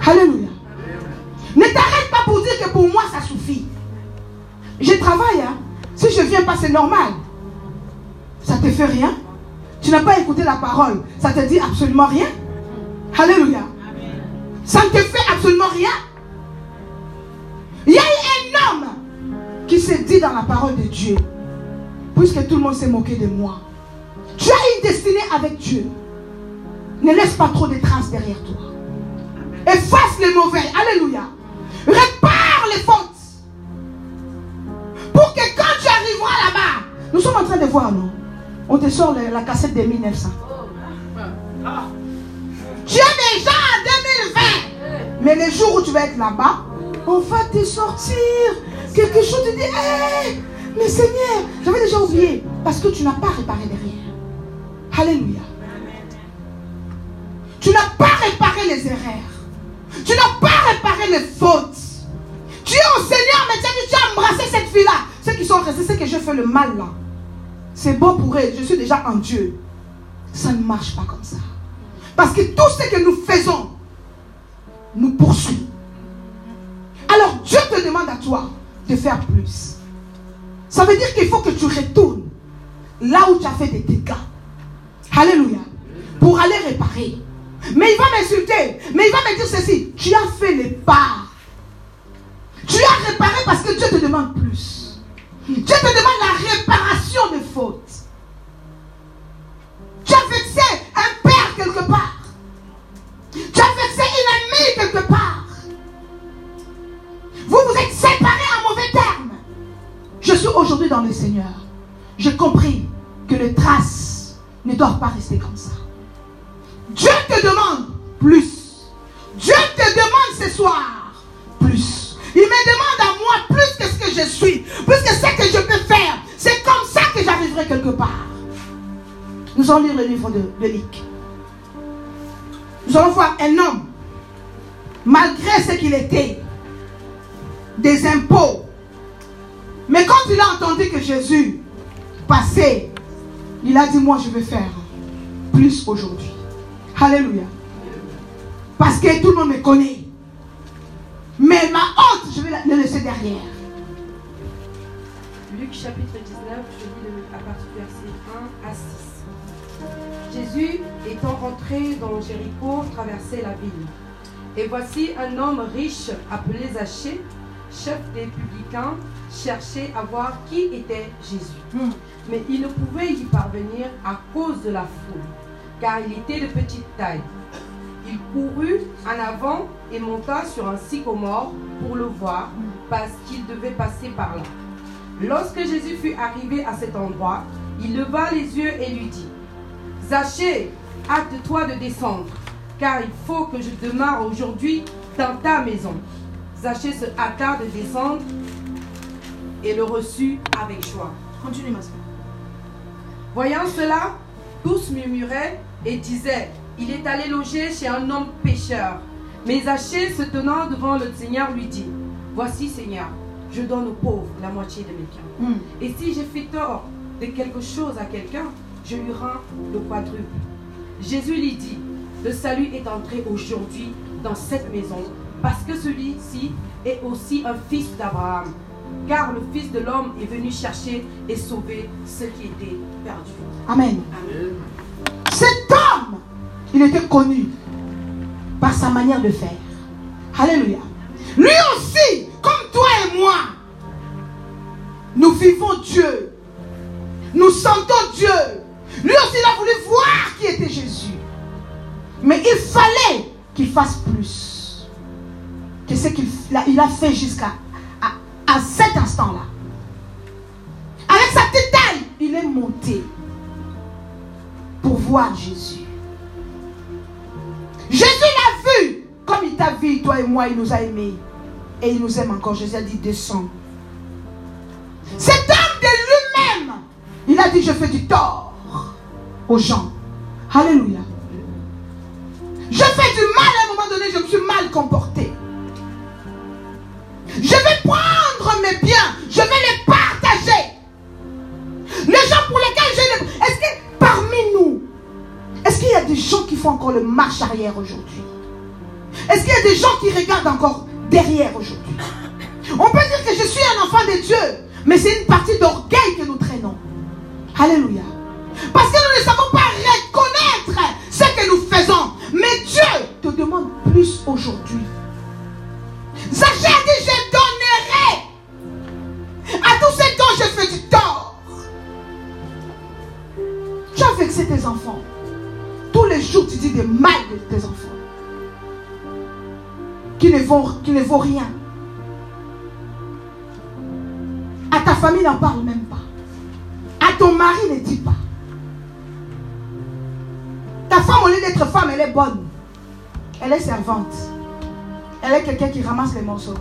[0.07, 0.49] Alléluia.
[1.57, 3.67] Ne t'arrête pas pour dire que pour moi ça suffit.
[4.81, 5.43] Je travaille.
[5.43, 5.57] Hein.
[5.95, 7.13] Si je viens pas, c'est normal.
[8.43, 9.13] Ça te fait rien?
[9.81, 11.03] Tu n'as pas écouté la parole.
[11.19, 12.27] Ça te dit absolument rien?
[13.17, 13.61] Alléluia.
[14.65, 15.91] Ça ne te fait absolument rien?
[17.87, 18.87] Il y a un homme
[19.67, 21.17] qui s'est dit dans la parole de Dieu,
[22.17, 23.61] puisque tout le monde s'est moqué de moi,
[24.39, 25.87] tu as une destinée avec Dieu.
[27.05, 28.57] Ne laisse pas trop de traces derrière toi.
[29.67, 30.63] Efface les mauvais.
[30.75, 31.25] Alléluia.
[31.87, 33.11] Répare les fautes.
[35.13, 38.09] Pour que quand tu arriveras là-bas, nous sommes en train de voir, non?
[38.71, 40.31] On te sort la, cassette de 1900.
[42.87, 43.79] Tu es déjà en
[44.33, 45.21] 2020.
[45.21, 46.65] Mais le jour où tu vas être là-bas,
[47.07, 48.17] on va te sortir
[48.95, 49.43] quelque chose.
[49.45, 50.41] Tu dis, Hé,
[50.75, 52.43] mais Seigneur, j'avais déjà oublié.
[52.65, 53.93] Parce que tu n'as pas réparé derrière.
[54.99, 55.41] Alléluia.
[57.65, 59.31] Tu n'as pas réparé les erreurs.
[60.05, 61.79] Tu n'as pas réparé les fautes.
[62.63, 65.07] Tu es au Seigneur, mais tu as embrassé cette fille-là.
[65.25, 66.89] Ceux qui sont restés, c'est que je fais le mal là.
[67.75, 68.53] C'est bon pour eux.
[68.55, 69.59] Je suis déjà en Dieu.
[70.35, 71.39] Ça ne marche pas comme ça.
[72.15, 73.71] Parce que tout ce que nous faisons
[74.95, 75.67] nous poursuit.
[77.09, 78.51] Alors Dieu te demande à toi
[78.91, 79.77] de faire plus.
[80.69, 82.25] Ça veut dire qu'il faut que tu retournes
[83.01, 84.13] là où tu as fait des dégâts.
[85.17, 85.61] Alléluia.
[86.21, 87.24] Pour aller réparer.
[87.75, 88.79] Mais il va m'insulter.
[88.95, 89.93] Mais il va me dire ceci.
[89.97, 91.33] Tu as fait les parts.
[92.67, 95.01] Tu as réparé parce que Dieu te demande plus.
[95.49, 97.91] Dieu te demande la réparation des fautes.
[100.05, 102.19] Tu as vexé un père quelque part.
[103.33, 105.45] Tu as vexé une amie quelque part.
[107.47, 109.31] Vous vous êtes séparés en mauvais termes.
[110.21, 111.53] Je suis aujourd'hui dans le Seigneur.
[112.17, 112.87] J'ai compris
[113.29, 115.71] que les traces ne doivent pas rester comme ça.
[116.95, 117.87] Dieu te demande
[118.21, 118.51] plus.
[119.37, 121.13] Dieu te demande ce soir
[121.59, 122.17] plus.
[122.35, 125.45] Il me demande à moi plus que ce que je suis, plus que ce que
[125.45, 126.19] je peux faire.
[126.37, 128.27] C'est comme ça que j'arriverai quelque part.
[129.57, 130.81] Nous allons lire le livre de, de.
[132.87, 133.87] Nous allons voir un homme,
[135.05, 136.41] malgré ce qu'il était,
[137.79, 138.67] des impôts.
[139.89, 141.61] Mais quand il a entendu que Jésus
[142.29, 142.91] passait,
[143.65, 144.71] il a dit, moi je vais faire
[145.53, 146.34] plus aujourd'hui.
[147.05, 147.43] Alléluia.
[148.79, 149.99] Parce que tout le monde me connaît.
[151.39, 153.43] Mais ma honte, je vais la la laisser derrière.
[155.61, 158.09] Luc chapitre 19, je lis à partir du verset
[158.65, 160.35] 1 à 6.
[160.35, 163.87] Jésus, étant rentré dans Jéricho, traversait la ville.
[164.57, 167.21] Et voici un homme riche appelé Zachée,
[167.71, 168.95] chef des publicains,
[169.31, 171.61] cherchait à voir qui était Jésus.
[171.75, 171.91] Hmm.
[172.31, 175.21] Mais il ne pouvait y parvenir à cause de la foule,
[175.81, 177.21] car il était de petite taille.
[178.07, 182.51] Il courut en avant et monta sur un sycomore pour le voir,
[182.91, 184.43] parce qu'il devait passer par là.
[185.23, 187.45] Lorsque Jésus fut arrivé à cet endroit,
[187.81, 189.29] il leva les yeux et lui dit,
[190.09, 190.71] Zachée,
[191.09, 192.27] hâte-toi de descendre,
[192.79, 194.85] car il faut que je demeure aujourd'hui
[195.17, 195.95] dans ta maison.
[196.61, 198.23] Zachée se hâta de descendre
[199.63, 201.13] et le reçut avec joie.
[201.43, 201.93] Continue, ma soeur.
[203.35, 204.17] Voyant cela,
[204.65, 209.01] tous murmuraient et disaient, il est allé loger chez un homme pécheur.
[209.47, 211.87] Mais Zachée, se tenant devant le Seigneur, lui dit,
[212.35, 213.09] voici Seigneur,
[213.53, 215.49] je donne aux pauvres la moitié de mes biens.
[215.49, 215.59] Hmm.
[215.81, 216.85] Et si j'ai fait tort
[217.21, 218.47] de quelque chose à quelqu'un,
[218.85, 219.41] je lui rends
[219.73, 220.25] le quadruple.
[221.01, 221.79] Jésus lui dit,
[222.25, 223.93] le salut est entré aujourd'hui
[224.23, 225.05] dans cette maison,
[225.43, 226.53] parce que celui-ci
[226.87, 228.47] est aussi un fils d'Abraham.
[229.09, 233.31] Car le Fils de l'homme est venu chercher et sauver ceux qui étaient perdus.
[233.69, 234.01] Amen.
[234.13, 234.55] Amen.
[235.33, 236.21] Cet homme,
[236.73, 237.47] il était connu
[238.61, 239.51] par sa manière de faire.
[240.39, 240.79] Alléluia.
[241.37, 243.35] Lui aussi, comme toi et moi,
[245.17, 246.33] nous vivons Dieu.
[247.35, 248.29] Nous sentons Dieu.
[249.03, 251.13] Lui aussi, il a voulu voir qui était Jésus.
[252.23, 254.89] Mais il fallait qu'il fasse plus
[255.87, 257.53] que ce qu'il a, il a fait jusqu'à
[258.55, 259.47] à, cet instant-là.
[261.09, 263.05] Avec sa petite taille, il est monté
[264.83, 265.85] pour voir Jésus.
[267.91, 271.15] Jésus l'a vu comme il t'a vu, toi et moi, il nous a aimés.
[271.83, 272.55] Et il nous aime encore.
[272.55, 273.49] Jésus a dit, descends.
[275.19, 276.77] Cet homme de lui-même,
[277.29, 278.53] il a dit, je fais du tort
[279.49, 279.93] aux gens.
[280.53, 281.01] Alléluia.
[282.71, 285.33] Je fais du mal à un moment donné, je me suis mal comporté.
[287.29, 288.24] Je vais prendre
[289.35, 290.63] je vais les partager.
[292.07, 293.31] Les gens pour lesquels je ne...
[293.45, 294.83] Est-ce que parmi nous,
[295.65, 298.23] est-ce qu'il y a des gens qui font encore le marche arrière aujourd'hui?
[299.29, 301.95] Est-ce qu'il y a des gens qui regardent encore derrière aujourd'hui?
[302.73, 306.17] On peut dire que je suis un enfant de Dieu, mais c'est une partie d'orgueil
[306.19, 306.77] que nous traînons.
[307.59, 308.03] Alléluia.
[308.73, 310.81] Parce que nous ne savons pas reconnaître
[311.11, 312.13] ce que nous faisons.
[312.33, 314.85] Mais Dieu te demande plus aujourd'hui.
[316.33, 317.54] Zachée dit, je donnerai
[319.57, 321.41] à tous ceux dont je fais du tort.
[323.95, 325.01] Tu as vexé tes enfants.
[325.93, 327.89] Tous les les jours, tu dis des mal de tes enfants.
[330.19, 331.47] Qui ne vaut, qui ne vaut rien.
[334.71, 336.03] À ta famille, n'en parle même pas.
[337.01, 338.15] À ton mari, ne dis pas.
[340.89, 342.47] Ta femme, au lieu d'être femme, elle est bonne.
[343.41, 344.15] Elle est servante.
[345.23, 346.55] Elle est quelqu'un qui ramasse les morceaux.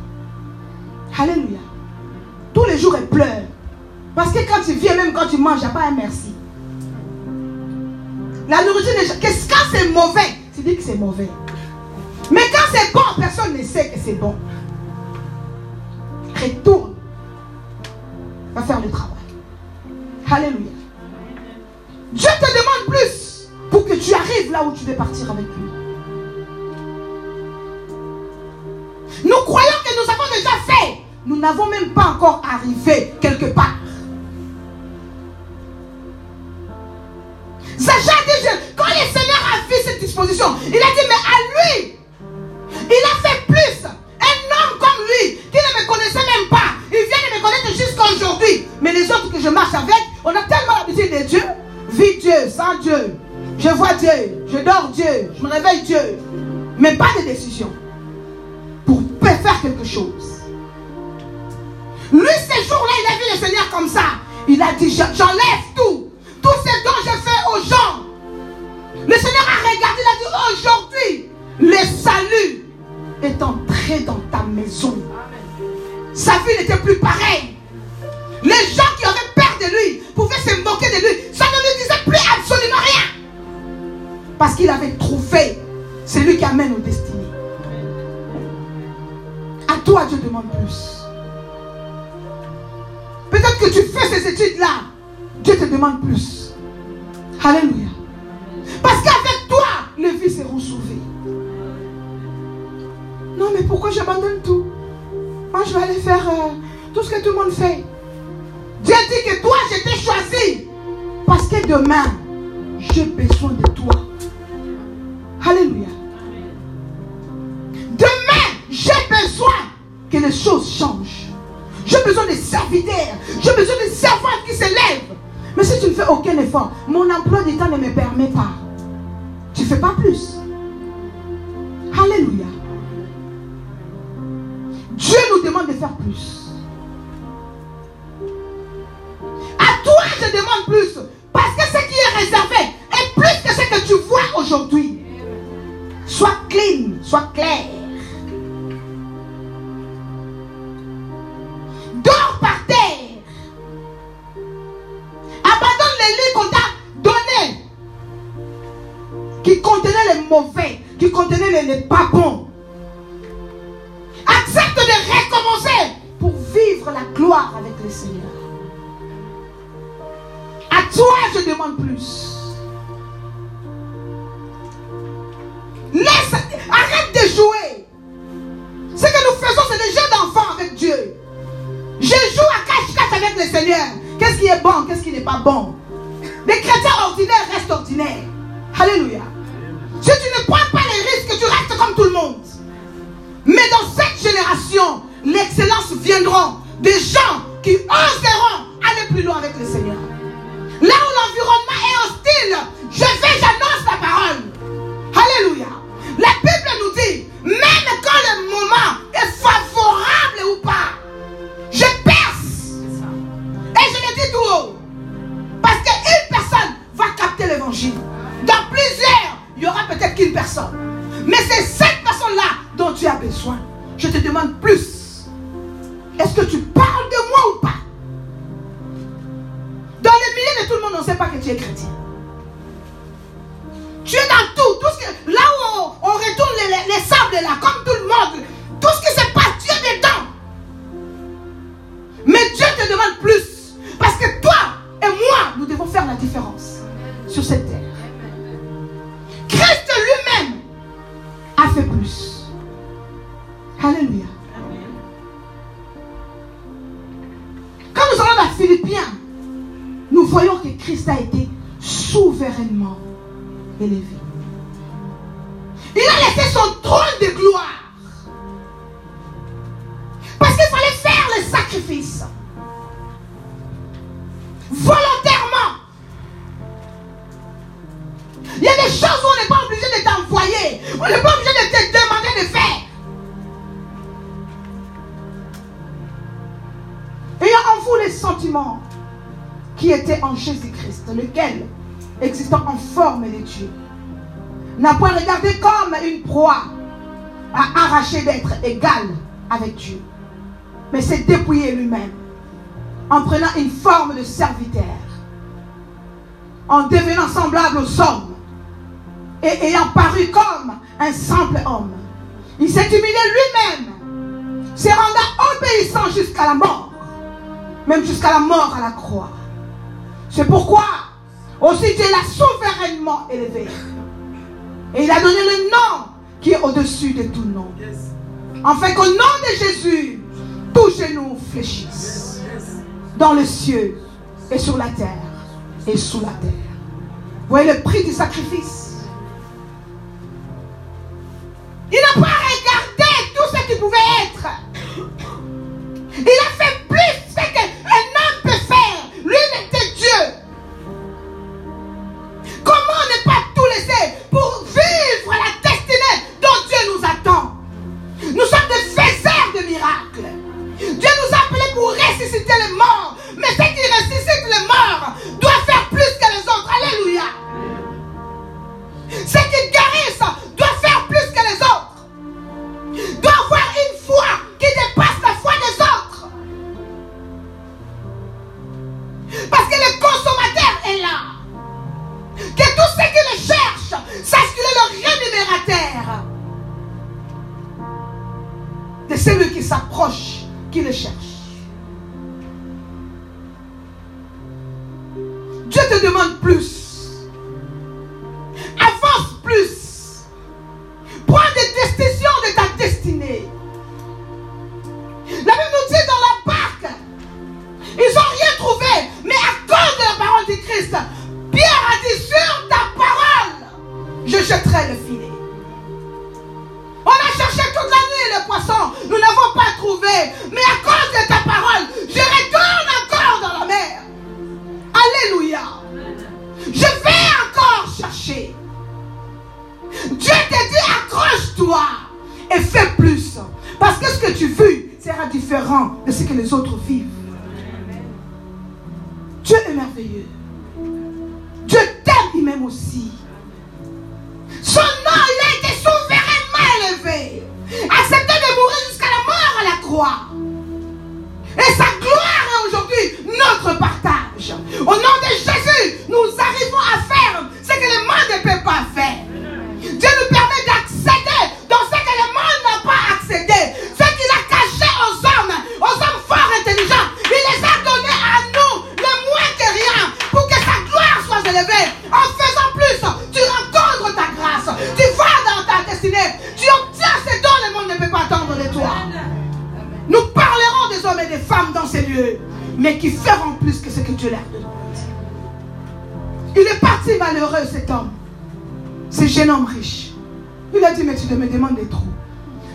[1.17, 1.59] Alléluia.
[2.53, 3.43] Tous les jours, elle pleure.
[4.15, 6.33] Parce que quand tu viens, même quand tu manges, il n'y a pas un merci.
[8.47, 11.29] La nourriture, qu'est-ce quand c'est mauvais, tu dis que c'est mauvais.
[12.29, 14.35] Mais quand c'est bon, personne ne sait que c'est bon.
[16.35, 16.93] Retourne.
[18.53, 19.09] Va faire le travail.
[20.29, 20.71] Alléluia.
[22.11, 25.69] Dieu te demande plus pour que tu arrives là où tu veux partir avec lui.
[29.25, 31.02] Nous croyons que nous avons déjà fait.
[31.25, 33.75] Nous n'avons même pas encore arrivé quelque part.
[37.77, 41.95] Sacha dit, quand le Seigneur a vu cette disposition, il a dit, mais à lui,
[42.89, 43.85] il a fait plus.
[43.85, 47.67] Un homme comme lui, qui ne me connaissait même pas, il vient de me connaître
[47.69, 48.65] jusqu'à aujourd'hui.
[48.81, 51.43] Mais les autres que je marche avec, on a tellement l'habitude de Dieu.
[51.89, 53.15] Vis Dieu, sans Dieu.
[53.59, 56.19] Je vois Dieu, je dors Dieu, je me réveille Dieu.
[56.77, 57.71] Mais pas de décision.
[58.85, 60.22] Pour faire quelque chose.
[64.47, 66.09] Il a dit, j'enlève tout.
[66.41, 68.03] Tout ce dont je fais aux gens.
[69.07, 71.29] Le Seigneur a regardé, il a dit, aujourd'hui,
[71.59, 72.65] le salut
[73.21, 74.97] est entré dans ta maison.
[76.13, 77.52] Sa vie n'était plus pareille.
[94.05, 94.83] Ces études-là.
[95.43, 96.53] Dieu te demande plus.
[97.43, 97.89] Alléluia.
[98.81, 99.65] Parce qu'avec toi,
[99.97, 101.01] les vies seront sauvées.
[103.37, 104.65] Non, mais pourquoi j'abandonne tout?
[105.51, 106.53] Moi, je vais aller faire euh,
[106.93, 107.83] tout ce que tout le monde fait.
[108.83, 110.67] Dieu dit que toi, je t'ai choisi.
[111.25, 112.05] Parce que demain,
[112.79, 113.93] j'ai besoin de toi.
[115.45, 115.87] Alléluia.
[117.97, 119.53] Demain, j'ai besoin
[120.09, 121.22] que les choses changent.
[121.93, 123.17] J'ai besoin de serviteurs.
[123.39, 125.15] J'ai besoin de servantes qui se lèvent.
[125.55, 128.49] Mais si tu ne fais aucun effort, mon emploi du temps ne me permet pas.
[129.53, 130.37] Tu ne fais pas plus.
[131.93, 132.45] Alléluia.
[134.93, 136.49] Dieu nous demande de faire plus.
[139.59, 140.99] À toi, je demande plus.
[141.31, 145.05] Parce que ce qui est réservé est plus que ce que tu vois aujourd'hui.
[146.07, 147.82] Sois clean, sois clair.
[152.03, 153.21] Dors par terre.
[155.43, 157.61] Abandonne les livres qu'on t'a donnés.
[159.43, 162.47] Qui contenaient les mauvais, qui contenaient les, pas bons.
[164.25, 168.31] Accepte de recommencer pour vivre la gloire avec le Seigneur.
[170.69, 172.33] À toi, je demande plus.
[175.93, 176.33] Laisse,
[176.69, 177.85] arrête de jouer.
[178.95, 180.42] Ce que nous faisons, c'est des jeux d'enfants.
[182.03, 183.87] Je joue à cache-cache avec le Seigneur.
[184.19, 185.73] Qu'est-ce qui est bon, qu'est-ce qui n'est pas bon?
[186.45, 188.23] Les chrétiens ordinaires restent ordinaires.
[188.77, 189.21] Alléluia.
[190.01, 192.12] Si tu ne prends pas les risques, tu restes comme tout le monde.
[294.83, 296.63] N'a point regardé comme une proie
[297.53, 299.07] à arracher d'être égal
[299.49, 300.01] avec Dieu,
[300.91, 302.11] mais s'est dépouillé lui-même
[303.09, 304.83] en prenant une forme de serviteur,
[306.67, 308.33] en devenant semblable aux hommes
[309.41, 311.93] et ayant paru comme un simple homme.
[312.59, 313.93] Il s'est humilié lui-même,
[314.75, 316.91] se rendant obéissant jusqu'à la mort,
[317.87, 319.29] même jusqu'à la mort à la croix.
[320.29, 320.83] C'est pourquoi
[321.61, 323.69] aussi Dieu l'a souverainement élevé.
[324.95, 326.05] Et il a donné le nom
[326.39, 327.71] qui est au-dessus de tout nom.
[328.63, 330.21] Afin qu'au nom de Jésus,
[330.73, 332.41] tous genou fléchissent.
[333.17, 333.93] Dans le ciel
[334.51, 335.21] et sur la terre
[335.87, 336.51] et sous la terre.
[337.47, 339.05] voyez le prix du sacrifice?
[341.91, 344.47] Il n'a pas regardé tout ce qu'il pouvait être.
[481.33, 482.39] Des des femmes dans ces lieux,
[482.77, 484.71] mais qui feront plus que ce que Dieu leur demande.
[486.55, 488.11] Il est parti malheureux, cet homme,
[489.09, 490.11] ce jeune homme riche.
[490.75, 492.03] Il a dit, mais tu me demandes trop.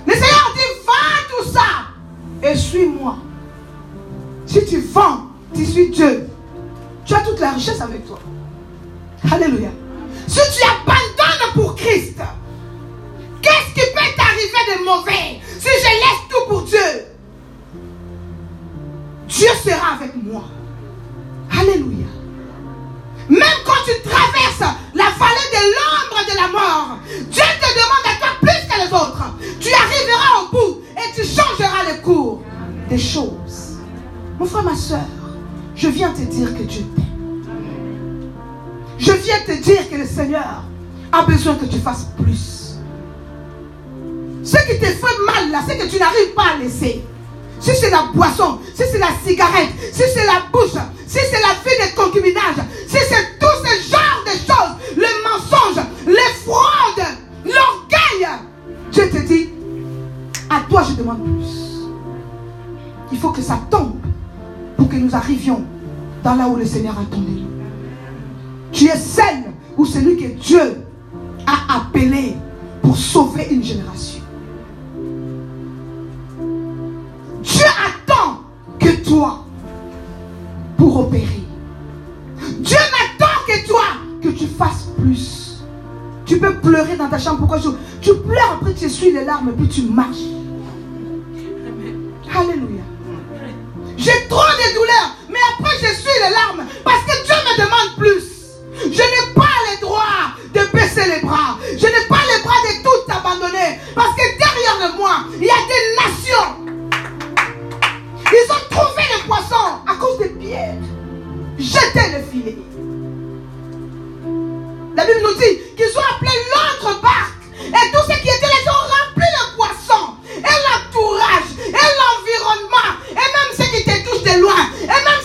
[0.06, 3.18] Le Seigneur dit, vends tout ça et suis-moi.
[4.46, 6.28] Si tu vends, tu suis Dieu.
[7.04, 8.18] Tu as toute la richesse avec toi.
[9.30, 9.70] Alléluia.
[10.26, 12.18] Si tu abandonnes pour Christ,
[13.42, 16.78] qu'est-ce qui peut t'arriver de mauvais si je laisse tout pour Dieu?
[19.28, 20.44] Dieu sera avec moi.
[21.50, 22.06] Alléluia.
[23.28, 28.18] Même quand tu traverses la vallée de l'ombre de la mort, Dieu te demande à
[28.18, 29.34] toi plus que les autres.
[29.60, 32.42] Tu arriveras au bout et tu changeras le cours
[32.88, 33.76] des choses.
[34.38, 35.04] Mon frère, ma soeur,
[35.76, 38.24] je viens te dire que Dieu t'aime.
[38.98, 40.64] Je viens te dire que le Seigneur
[41.12, 42.78] a besoin que tu fasses plus.
[44.42, 47.04] Ce qui te fait mal là, c'est que tu n'arrives pas à laisser.
[47.60, 51.54] Si c'est la boisson, si c'est la cigarette, si c'est la bouche, si c'est la
[51.64, 52.56] vie de concubinage,
[52.86, 57.06] si c'est tous ces genres de choses, le mensonge, les fraudes,
[57.44, 58.28] l'orgueil,
[58.92, 59.48] Dieu te dit,
[60.48, 61.68] à toi je demande plus.
[63.10, 63.96] Il faut que ça tombe
[64.76, 65.64] pour que nous arrivions
[66.22, 67.42] dans là où le Seigneur a tombé.
[68.70, 69.44] Tu es celle
[69.76, 70.84] ou celui que Dieu
[71.46, 72.36] a appelé
[72.82, 74.17] pour sauver une génération.
[79.08, 79.44] Toi
[80.76, 81.42] pour opérer.
[82.60, 83.82] Dieu n'attend que toi
[84.22, 85.56] que tu fasses plus.
[86.26, 87.38] Tu peux pleurer dans ta chambre.
[87.38, 87.68] Pourquoi tu,
[88.00, 90.28] tu pleures, après tu essuies les larmes, puis tu marches.
[92.34, 92.82] Alléluia.
[93.96, 97.96] J'ai trop de douleurs, mais après je suis les larmes parce que Dieu me demande
[97.98, 98.24] plus.
[98.84, 101.58] Je n'ai pas le droit de baisser les bras.
[101.72, 105.54] Je n'ai pas le droit de tout abandonner parce que derrière moi, il y a
[105.54, 106.67] des nations.
[108.30, 110.74] Ils ont trouvé les poissons à cause des pierres.
[111.58, 112.58] Jetez le filet.
[114.96, 118.72] La Bible nous dit qu'ils ont appelé l'autre barque et tous ceux qui étaient là
[118.72, 124.40] ont rempli le poisson et l'entourage et l'environnement et même ceux qui te touchent de
[124.40, 125.22] loin et même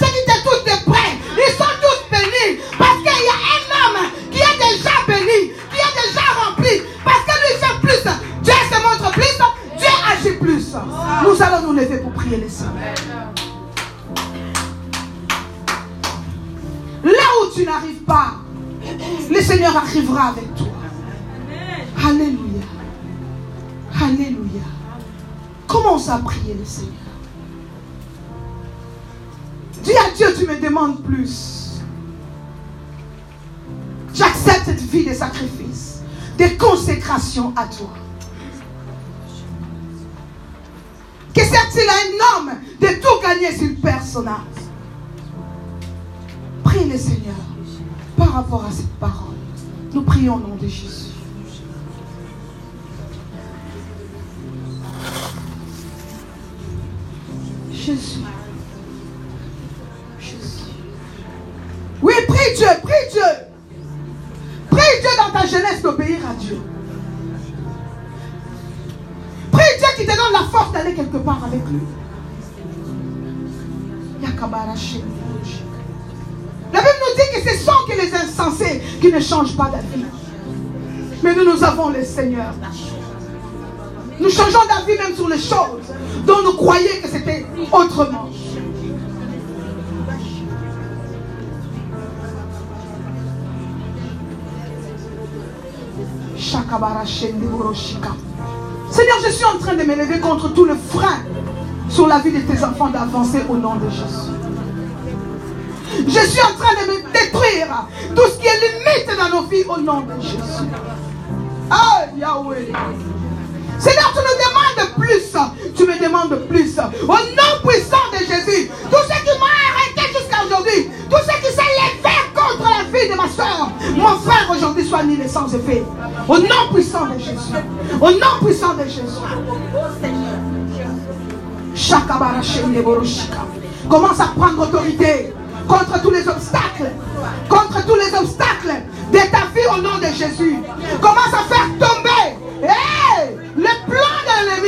[20.18, 20.68] Avec toi.
[22.05, 22.61] Alléluia.
[24.01, 24.61] Alléluia.
[25.68, 26.93] Commence à prier le Seigneur.
[29.84, 31.82] Dis à Dieu, tu me demandes plus.
[34.14, 36.01] J'accepte cette vie de sacrifice,
[36.38, 37.89] de consécration à toi.
[41.34, 43.51] Que sert-il à un homme de tout gagner
[44.14, 44.45] son âme
[46.64, 47.36] Prie le Seigneur
[48.16, 49.32] par rapport à cette parole.
[50.05, 51.11] Prions au nom de Jésus.
[57.71, 58.19] Jésus.
[60.19, 60.37] Jésus.
[62.01, 63.21] Oui, prie Dieu, prie Dieu.
[64.69, 66.61] Prie Dieu dans ta jeunesse d'obéir à Dieu.
[69.51, 71.81] Prie Dieu qui te donne la force d'aller quelque part avec lui.
[76.73, 77.71] La Bible nous dit que ce sont
[78.24, 80.05] insensés qui ne changent pas d'avis.
[81.24, 82.53] Mais nous, nous avons le Seigneur.
[84.19, 85.93] Nous changeons d'avis même sur les choses
[86.26, 88.30] dont nous croyions que c'était autrement.
[98.91, 101.19] Seigneur, je suis en train de me lever contre tout le frein
[101.89, 104.34] sur la vie de tes enfants d'avancer au nom de Jésus.
[106.07, 107.02] Je suis en train de me
[108.15, 110.69] tout ce qui est limite dans nos vies au nom de Jésus.
[111.69, 112.71] Ah, Yahweh.
[113.79, 115.73] Seigneur, tu nous demandes plus.
[115.75, 116.77] Tu me demandes plus.
[116.79, 121.53] Au nom puissant de Jésus, tout ce qui m'a arrêté jusqu'à aujourd'hui, tout ce qui
[121.53, 125.84] s'est levé contre la vie de ma soeur, mon frère aujourd'hui soit mis sans effet.
[126.27, 127.57] Au nom puissant de Jésus.
[127.99, 129.23] Au nom puissant de Jésus.
[133.89, 135.34] Commence à prendre autorité
[135.68, 136.91] contre tous les obstacles,
[137.49, 138.74] contre tous les obstacles.
[139.11, 140.57] De ta vie au nom de Jésus.
[140.99, 142.36] Commence à faire tomber.
[143.55, 144.62] Le plan de l'ennemi,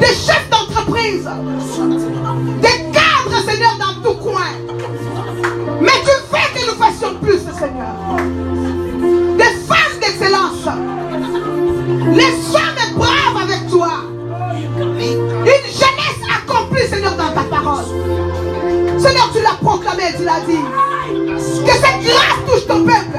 [0.00, 1.28] des chefs d'entreprise,
[2.60, 4.50] des cadres, Seigneur, dans tout coin.
[5.80, 7.94] Mais tu veux que nous fassions plus, Seigneur.
[9.36, 10.68] Des femmes d'excellence.
[12.14, 13.90] Les sommes braves avec toi.
[14.78, 17.84] Une jeunesse accomplie, Seigneur, dans ta parole.
[18.98, 20.64] Seigneur, tu l'as proclamé, tu l'as dit.
[21.64, 23.17] Que cette grâce touche ton peuple.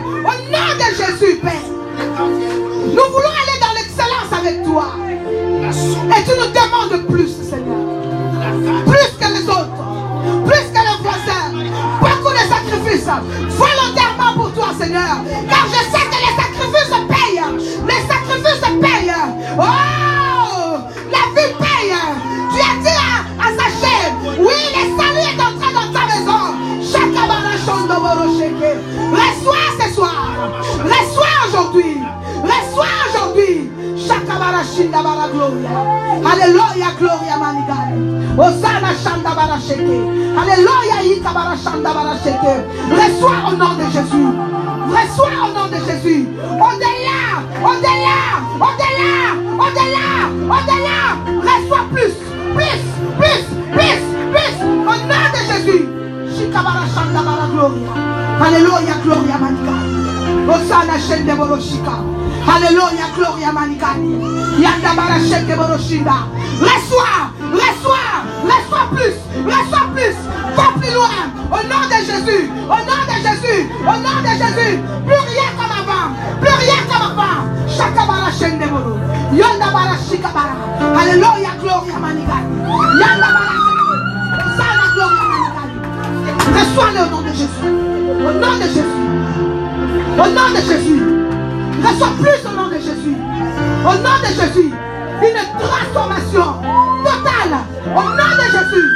[42.91, 44.29] Reçois au nom de Jésus.
[44.89, 46.27] Reçois au nom de Jésus.
[46.39, 47.21] Au-delà,
[47.61, 48.19] au-delà,
[48.55, 49.11] au-delà,
[49.59, 50.07] au-delà,
[50.55, 50.99] au-delà.
[51.41, 52.15] Reçois plus,
[52.55, 52.81] plus,
[53.19, 54.55] plus, plus, plus.
[54.63, 55.85] Au nom de Jésus.
[56.35, 57.91] Shikabara Shanda Bara Gloria.
[58.41, 59.89] Alléluia, Gloria Manigale.
[60.47, 61.95] Hosanna Shende Boroshika.
[62.47, 64.13] Alléluia, Gloria Manikani.
[64.59, 66.25] Yanda Barasheke Boroshinda.
[66.61, 67.18] Reçois, reçois,
[72.29, 74.79] Au nom de Jésus, au nom de Jésus.
[75.05, 77.39] Plus rien comme avant, plus rien comme avant.
[77.67, 78.97] Shaka Barashende Boro.
[79.33, 80.55] Yanda Barashika Bara.
[80.99, 82.55] Alléluia, Gloria Manikani.
[83.01, 83.85] Yanda Barasheke.
[84.45, 85.77] Hosanna, Gloria Manikani.
[86.55, 87.73] Reçois-le nom de Jésus.
[88.25, 89.09] Au nom de Jésus.
[90.17, 91.01] Au nom de Jésus.
[91.83, 93.17] Reçois plus au nom de Jésus.
[93.85, 94.73] Au nom de Jésus.
[95.21, 96.61] Une transformation
[97.03, 97.57] totale.
[97.95, 98.87] Au nom de Jésus.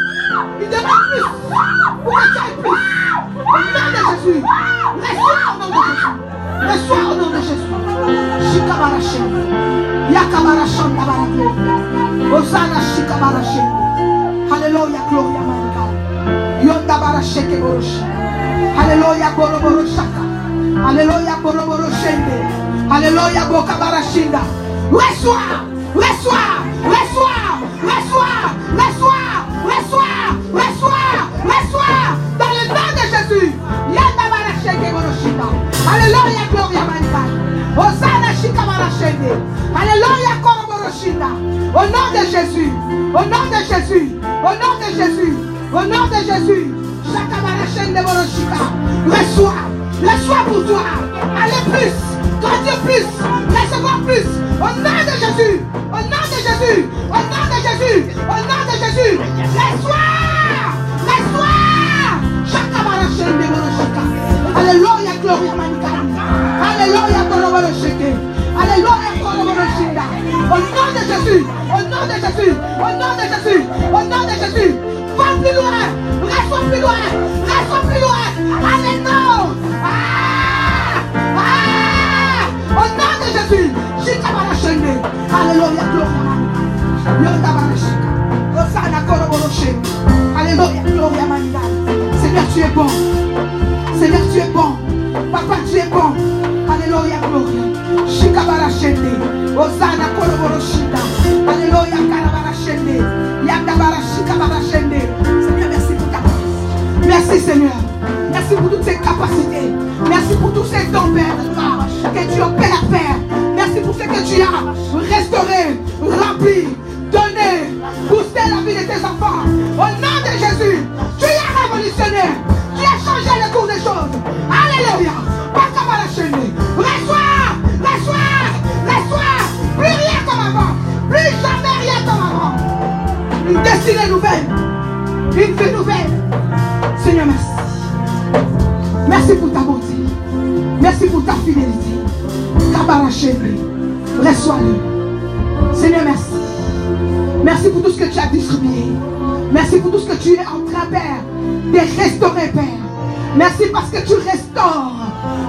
[0.61, 1.43] Il demande plus.
[14.52, 15.84] Alléluia, Gloria Manika.
[16.64, 18.02] Yonda Barasheke Boroshi.
[18.80, 20.23] Alléluia, Boroboro Shaka.
[20.88, 21.90] Alléluia, Boroboro
[23.45, 24.41] Boka Barashinda.
[24.91, 25.60] Reçois,
[25.95, 26.64] reçois,
[26.94, 27.60] reçois,
[27.90, 28.44] reçois,
[28.80, 29.30] reçois,
[29.69, 31.19] reçois, reçois,
[31.52, 32.06] reçois.
[32.40, 33.53] Dans le nom de Jésus.
[40.85, 42.69] Au nom de Jésus,
[43.14, 44.11] au nom de Jésus,
[44.43, 45.34] au nom de Jésus,
[45.72, 46.73] au nom de Jésus.
[47.43, 48.60] Barashende Boroshika.
[49.07, 49.64] Reçois.
[50.01, 50.81] Reçois pour toi.
[51.41, 51.95] Allez plus.
[52.41, 53.05] Grandir plus.
[53.55, 54.27] Recevoir plus.
[54.60, 55.61] Au nom de Jésus.
[55.91, 56.85] Au nom de Jésus.
[57.10, 57.99] Au nom de Jésus.
[58.27, 59.19] Au nom de Jésus.
[59.55, 60.10] Reçois.
[61.07, 62.14] Reçois.
[62.51, 64.03] Shakabarashende boroshika.
[64.60, 65.14] Alléluia.
[65.22, 66.14] Gloria manikani.
[66.68, 67.22] Alléluia.
[67.30, 68.10] Koroboroshike.
[68.61, 69.10] Alléluia.
[69.22, 69.93] Koroboroshinda.
[70.34, 71.45] Au nom de Jésus.
[71.73, 72.53] Au nom de Jésus.
[72.80, 73.61] Au nom de Jésus.
[73.91, 74.72] Au nom de Jésus.
[75.18, 75.81] Va plus loin.
[76.23, 77.01] Reçois plus loin.
[77.45, 78.26] Reçois plus loin.
[78.73, 79.18] Alléluia.
[79.84, 80.99] Ah!
[81.38, 82.43] Ah!
[82.72, 83.68] Au nom de Jésus.
[84.03, 84.93] Shikabarashende.
[85.34, 85.84] Alléluia.
[85.93, 86.34] Gloria.
[87.23, 88.10] Yonda barashika.
[88.55, 89.72] Hosanna koroboroshe.
[90.39, 90.81] Alléluia.
[90.84, 91.76] Gloria manigale.
[92.22, 92.88] Seigneur, tu es bon.
[93.99, 94.77] Seigneur, tu es bon.
[95.31, 96.14] Papa, tu es bon.
[96.72, 97.18] Alléluia.
[97.30, 97.64] Gloria.
[98.07, 99.43] Shikabarashende.
[99.55, 100.99] Hosanna koroboroshinda.
[101.51, 101.99] Alléluia.
[102.11, 102.95] Karabarashende.
[103.47, 104.99] Yanda barashika barashende.
[105.45, 107.07] Seigneur, merci pour ta grâce.
[107.07, 107.77] Merci Seigneur.
[108.31, 109.67] Merci pour toutes ces capacités.
[110.09, 111.38] Merci pour tous ces dons, Père,
[112.13, 113.17] que tu opères, Père.
[113.55, 116.67] Merci pour ce que tu as restauré, rempli,
[117.11, 117.51] donné,
[118.09, 119.43] boosté la vie de tes enfants.
[119.77, 120.80] Au nom de Jésus,
[121.19, 122.25] tu as révolutionné.
[122.75, 124.13] Tu as changé le cours des choses.
[124.49, 125.11] Alléluia.
[125.53, 126.52] Pas comme à la.
[133.91, 134.47] Nouvelle.
[135.35, 136.14] Une vie nouvelle.
[137.03, 137.47] Seigneur, merci.
[139.10, 139.93] Merci pour ta bonté.
[140.80, 141.99] Merci pour ta fidélité.
[142.73, 143.57] Kabarachene.
[144.19, 145.76] Reçois-le.
[145.76, 146.23] Seigneur, merci.
[147.43, 148.85] Merci pour tout ce que tu as distribué.
[149.51, 151.22] Merci pour tout ce que tu es en train, Père,
[151.72, 152.64] de restaurer, Père.
[153.35, 154.93] Merci parce que tu restaures.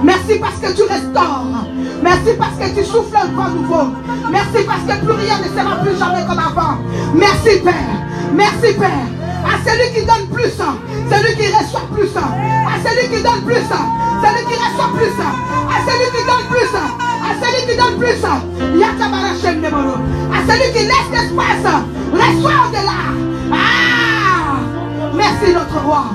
[0.03, 1.65] Merci parce que tu restaures.
[2.03, 3.91] Merci parce que tu souffles un vent nouveau.
[4.31, 6.77] Merci parce que plus rien ne sera plus jamais comme avant.
[7.15, 8.05] Merci, Père.
[8.35, 9.07] Merci, Père.
[9.45, 14.45] À celui qui donne plus, celui qui reçoit plus, à celui qui donne plus, celui
[14.47, 18.35] qui reçoit plus, à celui qui donne plus, à celui qui donne plus, à
[20.51, 21.67] celui qui laisse l'espace,
[22.11, 23.01] reçoit au-delà.
[23.53, 24.57] Ah!
[25.15, 26.05] Merci notre roi,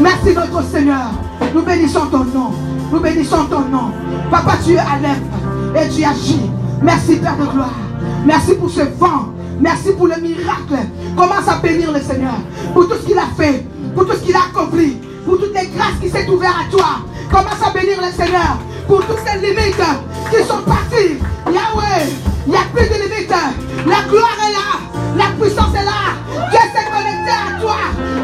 [0.00, 1.10] merci notre Seigneur.
[1.54, 2.52] Nous bénissons ton nom,
[2.90, 3.92] nous bénissons ton nom.
[4.30, 6.50] Papa, tu es à l'œuvre et tu agis.
[6.82, 7.74] Merci Père de gloire.
[8.24, 9.37] Merci pour ce vent.
[9.60, 10.76] Merci pour le miracle.
[11.16, 12.34] Commence à bénir le Seigneur
[12.72, 14.96] pour tout ce qu'il a fait, pour tout ce qu'il a accompli.
[16.00, 16.86] qui s'est ouvert à toi.
[17.30, 19.82] Commence à bénir le Seigneur pour toutes ces limites
[20.30, 21.18] qui sont parties.
[21.46, 22.06] Yahweh,
[22.46, 23.30] il n'y a plus de limites.
[23.86, 24.68] La gloire est là.
[25.16, 26.16] La puissance est là.
[26.50, 27.76] Dieu s'est connecté à toi.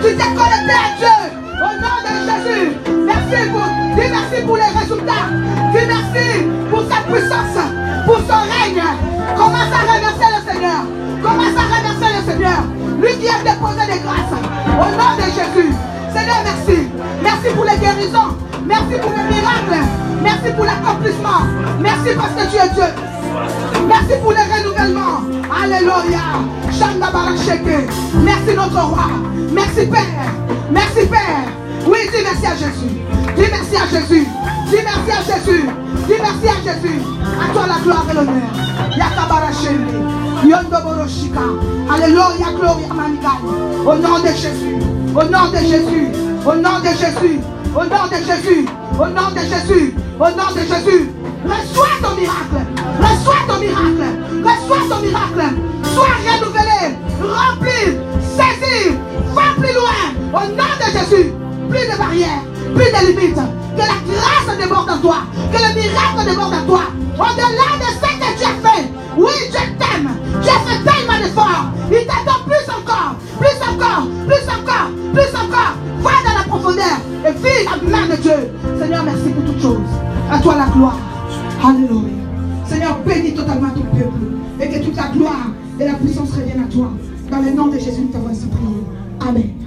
[0.02, 1.18] Tu t'es connecté à Dieu.
[1.60, 2.72] Au nom de Jésus.
[3.06, 3.66] Merci pour,
[3.96, 5.28] dis merci pour les résultats.
[5.72, 7.58] Dis merci pour sa puissance,
[8.06, 9.23] pour son règne.
[10.20, 10.80] Le Seigneur.
[11.22, 12.62] Commence à remercier le Seigneur?
[13.00, 14.30] Lui qui a déposé des grâces.
[14.30, 15.74] Au nom de Jésus.
[16.14, 16.88] Seigneur, merci.
[17.22, 18.36] Merci pour les guérisons.
[18.64, 19.84] Merci pour les miracles.
[20.22, 21.42] Merci pour l'accomplissement.
[21.80, 22.90] Merci parce que tu es Dieu.
[23.88, 25.20] Merci pour les renouvellements.
[25.62, 26.22] Alléluia.
[26.70, 27.90] Shanda Baracheke.
[28.22, 29.06] Merci notre roi.
[29.52, 30.32] Merci Père.
[30.70, 31.44] Merci Père.
[31.86, 33.23] Oui, dis merci à Jésus.
[33.36, 34.26] Dis merci à Jésus.
[34.68, 35.68] Dis merci à Jésus.
[36.06, 37.00] Dis merci à Jésus.
[37.40, 38.50] À toi la gloire et l'honneur.
[38.96, 40.14] Yakabarachende.
[40.44, 41.40] Yondo Boroshika.
[41.90, 43.40] Alléluia, gloria Manigai.
[43.86, 44.76] Au nom de Jésus.
[45.14, 46.08] Au nom de Jésus.
[46.46, 47.40] Au nom de Jésus.
[47.74, 48.66] Au nom de Jésus.
[48.98, 49.94] Au nom de Jésus.
[50.20, 51.10] Au nom de Jésus.
[51.44, 52.60] Reçois ton miracle.
[53.00, 54.06] Reçois ton miracle.
[54.44, 55.54] Reçois ton miracle.
[55.92, 56.96] Sois renouvelé.
[57.20, 57.98] Rempli.
[58.36, 58.96] Saisi.
[59.34, 60.00] Va plus loin.
[60.32, 61.32] Au nom de Jésus.
[61.68, 62.42] Plus de barrières.
[62.74, 63.36] Plus de limites.
[63.76, 65.16] Que la grâce déborde en toi.
[65.52, 66.82] Que le miracle déborde en toi.
[67.14, 68.84] Au-delà de ce que tu as fait.
[69.16, 70.10] Oui, je t'aime.
[70.42, 71.70] Tu as fait tellement d'efforts.
[71.90, 73.16] Il t'attend plus encore.
[73.38, 74.06] Plus encore.
[74.26, 74.90] Plus encore.
[75.12, 75.74] Plus encore.
[76.02, 76.98] Va dans la profondeur.
[77.26, 78.50] Et vis la main de Dieu.
[78.78, 79.92] Seigneur, merci pour toutes choses.
[80.30, 80.98] À toi la gloire.
[81.64, 82.10] Alléluia.
[82.66, 84.24] Seigneur, bénis totalement ton peuple.
[84.60, 85.46] Et que toute la gloire
[85.80, 86.90] et la puissance reviennent à toi.
[87.30, 88.84] Dans le nom de Jésus, nous t'avons ainsi prié.
[89.28, 89.63] Amen.